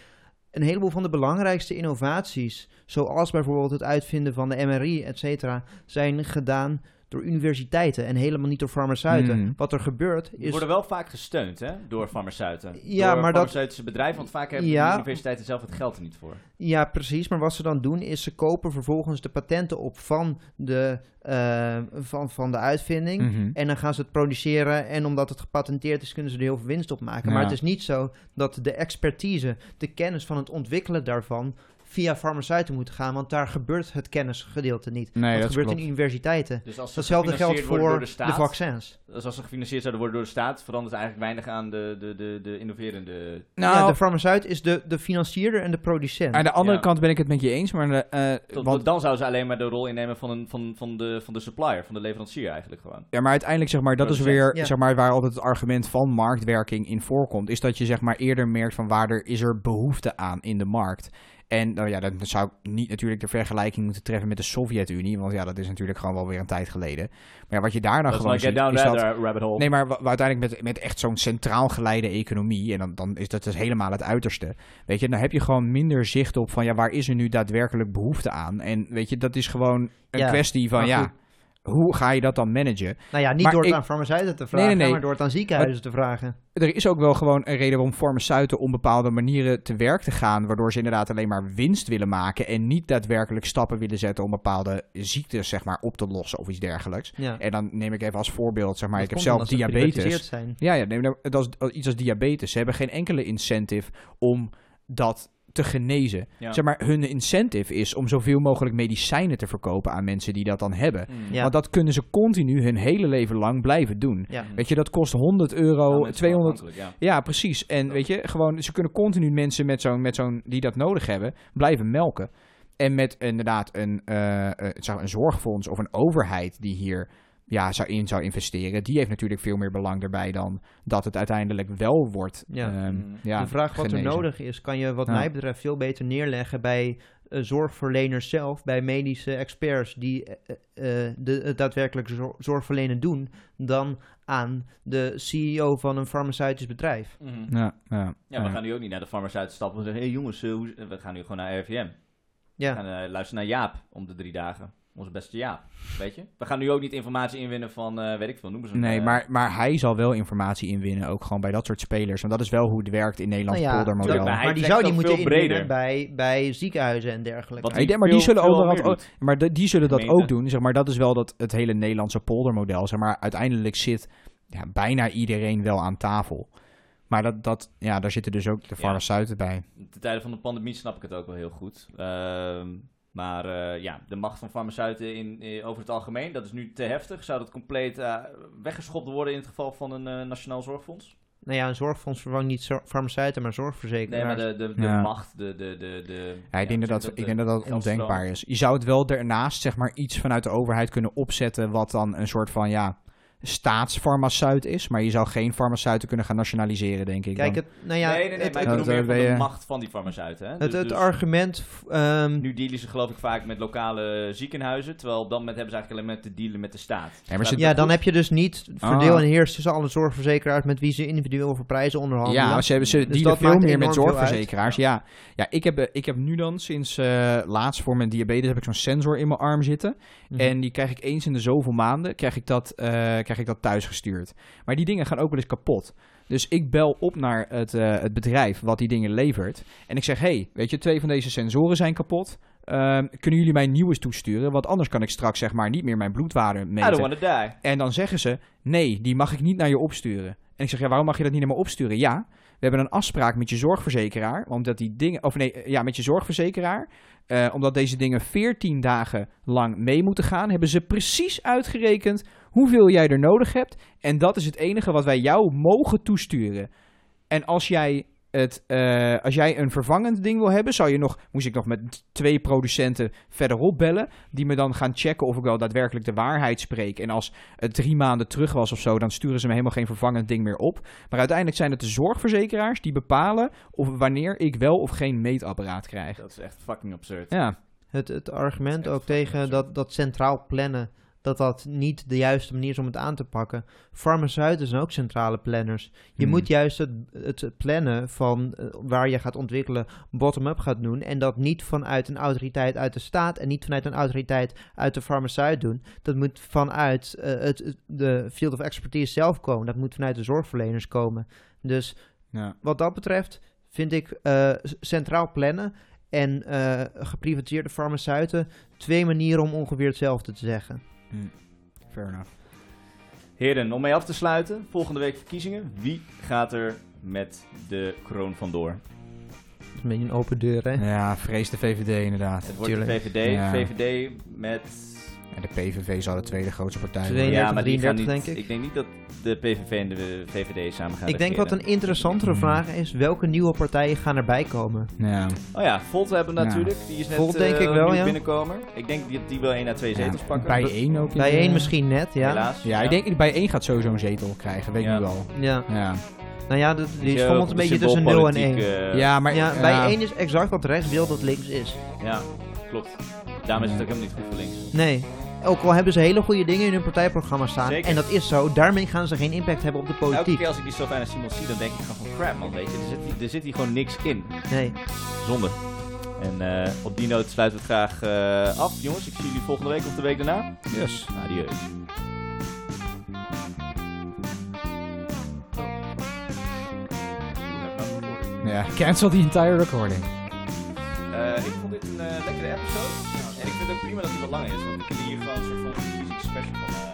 [0.50, 5.64] Een heleboel van de belangrijkste innovaties, zoals bijvoorbeeld het uitvinden van de MRI, et cetera,
[5.84, 9.40] zijn gedaan door universiteiten en helemaal niet door farmaceuten.
[9.42, 9.52] Mhm.
[9.56, 10.50] Wat er gebeurt Die is...
[10.50, 12.76] worden wel vaak gesteund hè, door farmaceuten.
[12.82, 14.88] Ja, door maar dat- farmaceutische bedrijven, want vaak hebben Ja.
[14.88, 16.34] de universiteiten zelf het geld er niet voor.
[16.56, 17.28] Ja, precies.
[17.28, 21.78] Maar wat ze dan doen is ze kopen vervolgens de patenten op van de, eh,
[21.92, 23.22] van, van de uitvinding.
[23.22, 23.50] Mhm.
[23.52, 24.86] En dan gaan ze het produceren.
[24.88, 27.32] En omdat het gepatenteerd is, kunnen ze er heel veel winst op maken.
[27.32, 31.54] Maar het is niet zo dat de expertise, de kennis van het ontwikkelen daarvan.
[31.96, 33.14] Via farmaceuten moeten gaan.
[33.14, 35.14] Want daar gebeurt het kennisgedeelte niet.
[35.14, 35.80] Nee, dat dat gebeurt klopt.
[35.80, 36.60] in universiteiten.
[36.64, 38.98] Dus als ze Datzelfde geldt voor de, de, staat, vaccins.
[39.06, 42.14] Dus als ze gefinancierd zouden worden door de staat, verandert eigenlijk weinig aan de, de,
[42.16, 43.44] de, de innoverende...
[43.54, 46.34] Nou, ja, de farmaceut is de, de financierder en de producent.
[46.34, 46.82] aan de andere Ja.
[46.82, 49.46] kant ben ik het met je eens, maar eh, Tot- want, dan zouden ze alleen
[49.46, 52.50] maar de rol innemen van, een, van, van, de, van de supplier, van de leverancier
[52.50, 53.04] eigenlijk gewoon.
[53.10, 54.64] ja, maar uiteindelijk zeg maar dat is weer Ja.
[54.64, 58.16] zeg maar waar altijd het argument van marktwerking in voorkomt, is dat je zeg maar
[58.16, 61.08] eerder merkt van waar er is er behoefte aan in de markt.
[61.48, 65.18] En nou ja, dan zou ik niet natuurlijk de vergelijking moeten treffen met de Sovjet-Unie,
[65.18, 67.08] want ja, dat is natuurlijk gewoon wel weer een tijd geleden.
[67.10, 69.58] Maar ja, wat je daar dan gewoon ziet, is that dat rabbit hole.
[69.58, 73.44] Nee, maar uiteindelijk met, met echt zo'n centraal geleide economie, en dan, dan is dat
[73.44, 74.54] dus helemaal het uiterste.
[74.86, 77.28] Weet je, dan heb je gewoon minder zicht op van ja, waar is er nu
[77.28, 78.60] daadwerkelijk behoefte aan?
[78.60, 81.10] En weet je, dat is gewoon een Ja, kwestie van ja, goed.
[81.66, 82.96] Hoe ga je dat dan managen?
[83.12, 84.90] nou ja, niet maar door het ik- aan farmaceuten te vragen, nee, nee.
[84.90, 86.36] maar door het aan ziekenhuizen te vragen.
[86.52, 90.10] Er is ook wel gewoon een reden waarom farmaceuten op bepaalde manieren te werk te
[90.10, 94.24] gaan, waardoor ze inderdaad alleen maar winst willen maken en niet daadwerkelijk stappen willen zetten
[94.24, 97.12] om bepaalde ziektes zeg maar op te lossen of iets dergelijks.
[97.16, 97.38] Ja.
[97.38, 100.30] En dan neem ik even als voorbeeld, zeg maar, Dat ik heb zelf diabetes.
[100.56, 102.50] Ja, ja neem nou, dat is iets als diabetes.
[102.50, 104.50] Ze hebben geen enkele incentive om
[104.86, 106.26] dat te genezen.
[106.38, 106.52] Ja.
[106.52, 110.58] Zeg maar, hun incentive is om zoveel mogelijk medicijnen te verkopen aan mensen die dat
[110.58, 111.06] dan hebben.
[111.08, 111.34] Mm.
[111.34, 111.40] Ja.
[111.40, 114.26] Want dat kunnen ze continu hun hele leven lang blijven doen.
[114.28, 114.44] Ja.
[114.54, 116.54] Weet je, dat kost 100 euro, Nou, mensen 200...
[116.54, 117.06] afhankelijk, Ja.
[117.06, 117.66] Ja, precies.
[117.66, 121.06] En weet je, gewoon, ze kunnen continu mensen met zo'n, met zo'n, die dat nodig
[121.06, 122.30] hebben, blijven melken.
[122.76, 124.54] En met inderdaad een, eh, eh,
[124.86, 127.08] maar een zorgfonds of een overheid die hier
[127.48, 128.84] ja, zou in zou investeren.
[128.84, 132.44] Die heeft natuurlijk veel meer belang erbij dan dat het uiteindelijk wel wordt.
[132.48, 132.68] Ja.
[132.68, 133.16] ehm, Mm.
[133.22, 135.12] ja, de vraag wat er nodig is, kan je wat Ja.
[135.12, 141.14] mij betreft veel beter neerleggen bij eh, zorgverleners zelf, bij medische experts die eh, eh,
[141.18, 147.16] de, het daadwerkelijk zor- zorgverlenen doen, dan aan de CEO van een farmaceutisch bedrijf.
[147.20, 147.56] Mhm.
[147.56, 150.02] Ja, ja, Ja, we gaan nu ook niet naar de farmaceut stappen en zeggen...
[150.02, 151.86] hé hey jongens, we gaan nu gewoon naar RVM.
[151.86, 154.72] We Ja, gaan eh, luisteren naar Jaap om de drie dagen.
[154.96, 155.60] Onze beste Jaap,
[155.98, 156.24] weet je?
[156.38, 158.98] We gaan nu ook niet informatie inwinnen van, eh, weet ik veel, noemen ze Nee,
[158.98, 162.20] eh, maar, maar hij zal wel informatie inwinnen, ook gewoon bij dat soort spelers.
[162.20, 164.14] Want dat is wel hoe het werkt in Nederland Nou ja, poldermodel.
[164.14, 167.68] tuurlijk, maar die zou die moeten inwinnen bij, bij ziekenhuizen en dergelijke.
[167.68, 170.48] Wat Ja, maar die zullen overal maar de- die zullen dat ook doen.
[170.48, 172.86] Zeg maar, dat is wel dat het hele Nederlandse poldermodel.
[172.86, 174.08] Zeg maar, uiteindelijk zit
[174.46, 176.48] ja, bijna iedereen wel aan tafel.
[177.06, 178.76] Maar dat, dat, ja, daar zitten dus ook de Ja.
[178.76, 179.62] farmaceuten bij.
[179.90, 181.86] Ten tijde van de pandemie snap ik het ook wel heel goed.
[181.96, 182.68] Ehm,
[183.16, 183.44] maar
[183.74, 186.82] eh, ja, de macht van farmaceuten in, eh, over het algemeen, dat is nu te
[186.82, 187.24] heftig.
[187.24, 188.14] Zou dat compleet eh,
[188.62, 191.16] weggeschopt worden in het geval van een eh, nationaal zorgfonds?
[191.44, 194.24] Nou ja, een zorgfonds vervangt niet farmaceuten, maar Nee, zorgverzekeraars.
[194.24, 195.00] maar de, de, de Ja.
[195.00, 195.54] macht, de...
[195.56, 198.44] de, de, de Ja, ik, denk dat dat, ik denk dat dat ondenkbaar is.
[198.46, 201.70] Je zou het wel daarnaast zeg maar, iets vanuit de overheid kunnen opzetten...
[201.70, 202.98] wat dan een soort van ja,
[203.42, 204.88] staatsfarmaceut is.
[204.88, 207.34] Maar je zou geen farmaceuten kunnen gaan nationaliseren, denk ik.
[207.34, 207.64] Kijk, dan.
[207.64, 209.64] het, nou ja, nee, nee, nee, het, maar ik bedoel meer van ben de macht
[209.64, 210.46] van die farmaceuten.
[210.46, 210.52] Hè?
[210.52, 211.64] het, Dus- het dus argument...
[211.88, 215.74] ehm, nu dealen ze geloof ik vaak met lokale ziekenhuizen, terwijl op dat moment hebben
[215.74, 217.20] ze eigenlijk alleen maar te dealen met de staat.
[217.24, 219.20] Ja, maar ze- ja, dan heb je dus niet verdeel Ah.
[219.22, 222.42] en heers tussen alle zorgverzekeraars met wie ze individueel over prijzen onderhandelen.
[222.42, 224.76] Ja, ze, hebben, ze Dus dealen dat veel meer met zorgverzekeraars.
[224.76, 225.02] Ja,
[225.34, 228.56] ja ik, heb, eh, ik heb nu dan sinds eh, laatst voor mijn diabetes heb
[228.56, 229.96] ik zo'n sensor in mijn arm zitten.
[230.28, 230.40] Mhm.
[230.40, 233.46] En die krijg ik eens in de zoveel maanden krijg ik, dat, eh, krijg ik
[233.46, 234.34] dat thuis gestuurd.
[234.64, 235.94] Maar die dingen gaan ook wel eens kapot.
[236.26, 239.64] Dus ik bel op naar het, eh, het bedrijf wat die dingen levert.
[239.86, 242.38] En ik zeg, hey, weet je, twee van deze sensoren zijn kapot.
[242.64, 244.52] Ehm, kunnen jullie mij nieuwe toesturen?
[244.52, 247.00] Want anders kan ik straks zeg maar niet meer mijn bloedwaarde I don't meten.
[247.00, 247.50] want to die.
[247.60, 250.36] En dan zeggen ze, nee, die mag ik niet naar je opsturen.
[250.56, 251.98] En ik zeg, ja, waarom mag je dat niet naar me opsturen?
[251.98, 255.96] Ja, we hebben een afspraak met je zorgverzekeraar, omdat die dingen, of nee, ja, met
[255.96, 256.88] je zorgverzekeraar,
[257.26, 262.24] eh, omdat deze dingen 14 dagen lang mee moeten gaan, hebben ze precies uitgerekend
[262.56, 263.76] hoeveel jij er nodig hebt.
[264.00, 266.70] En dat is het enige wat wij jou mogen toesturen.
[267.28, 271.18] En als jij het, eh, als jij een vervangend ding wil hebben, zou je nog,
[271.32, 274.08] moest ik nog met twee producenten verderop bellen.
[274.30, 276.98] Die me dan gaan checken of ik wel daadwerkelijk de waarheid spreek.
[276.98, 279.86] En als het drie maanden terug was of zo, dan sturen ze me helemaal geen
[279.86, 280.80] vervangend ding meer op.
[281.10, 285.86] Maar uiteindelijk zijn het de zorgverzekeraars die bepalen of wanneer ik wel of geen meetapparaat
[285.86, 286.16] krijg.
[286.16, 287.30] Dat is echt fucking absurd.
[287.30, 290.90] Ja, Het, het argument ook tegen dat, dat centraal plannen,
[291.26, 293.64] dat dat niet de juiste manier is om het aan te pakken.
[293.92, 295.92] Farmaceuten zijn ook centrale planners.
[296.14, 296.30] Je Hmm.
[296.30, 301.02] moet juist het, het plannen van eh, waar je gaat ontwikkelen bottom-up gaat doen.
[301.02, 304.94] En dat niet vanuit een autoriteit uit de staat en niet vanuit een autoriteit uit
[304.94, 305.82] de farmaceut doen.
[306.02, 309.66] Dat moet vanuit eh, het, de field of expertise zelf komen.
[309.66, 311.26] Dat moet vanuit de zorgverleners komen.
[311.62, 311.96] Dus
[312.30, 312.56] ja.
[312.60, 315.74] wat dat betreft vind ik eh, centraal plannen
[316.08, 320.82] en eh, geprivatiseerde farmaceuten twee manieren om ongeveer hetzelfde te zeggen.
[321.10, 321.16] Hm.
[321.92, 322.30] Fair enough.
[323.36, 325.72] Heren, om mee af te sluiten, volgende week verkiezingen.
[325.80, 328.76] Wie gaat er met de kroon vandoor?
[329.58, 330.72] Dat is een beetje een open deur, hè?
[330.90, 332.46] Ja, vrees de VVD inderdaad.
[332.46, 332.84] Het wordt de.
[332.84, 333.32] VVD.
[333.32, 333.50] Ja.
[333.50, 334.60] VVD met...
[335.34, 337.16] En de PVV zal de tweede grootste partij worden.
[337.18, 338.42] 32, ja, maar die gaan 33 niet, denk ik.
[338.42, 338.84] ik denk niet dat
[339.22, 342.40] de PVV en de VVD samen gaan Ik denk wat een interessantere Hmm.
[342.40, 344.88] vraag is, welke nieuwe partijen gaan erbij komen?
[344.98, 345.26] Ja.
[345.54, 346.46] Oh ja, Volt hebben we Ja.
[346.46, 346.76] natuurlijk.
[346.88, 348.04] Die is net Volt denk eh, ik wel, ja.
[348.04, 348.56] binnenkomen.
[348.74, 350.46] Ik denk dat die wel 1 à 2 zetels Ja, pakken.
[350.46, 351.10] Bij één ook.
[351.12, 352.28] in Bij de- één misschien net, ja.
[352.28, 352.62] Helaas.
[352.62, 354.98] Ja, ik denk bij één gaat sowieso een zetel krijgen, weet ik Ja.
[354.98, 355.26] nu al.
[355.40, 355.64] Ja.
[355.68, 355.94] Ja,
[356.48, 358.42] Nou ja, dat- die schommelt een beetje tussen 0 en 1.
[358.42, 361.48] symboolpolitiek, eh, ja maar ja, ja, bij 1 is exact wat rechts wil dat links
[361.48, 361.76] is.
[362.04, 362.20] Ja,
[362.70, 362.88] klopt.
[363.46, 364.72] Daarom is het ook helemaal niet goed voor links.
[364.72, 365.04] Nee.
[365.44, 367.68] Ook al hebben ze hele goede dingen in hun partijprogramma staan.
[367.68, 367.88] Zeker.
[367.90, 368.52] En dat is zo.
[368.52, 370.36] Daarmee gaan ze geen impact hebben op de Elke politiek.
[370.38, 372.50] keer als ik die Sylvain en Simon zie, dan denk ik gewoon van crap man,
[372.52, 372.72] weet je.
[372.76, 374.24] Er zit, hier- er zit hier gewoon niks in.
[374.50, 374.72] Nee.
[375.26, 375.48] Zonde.
[376.22, 378.02] En eh, op die noot sluiten we het graag
[378.54, 378.72] eh, af.
[378.80, 380.56] Jongens, ik zie jullie volgende week of de week daarna.
[380.76, 381.06] yes.
[381.24, 381.44] Adieu.
[388.44, 390.00] Ja, cancel the entire recording.
[391.12, 393.15] Eh, ik vond dit een lekkere episode.
[393.66, 394.64] Ik vind het ook prima dat hij wat langer is.
[394.64, 396.85] Want we kunnen hier gewoon een soort van verkiezingsspecial van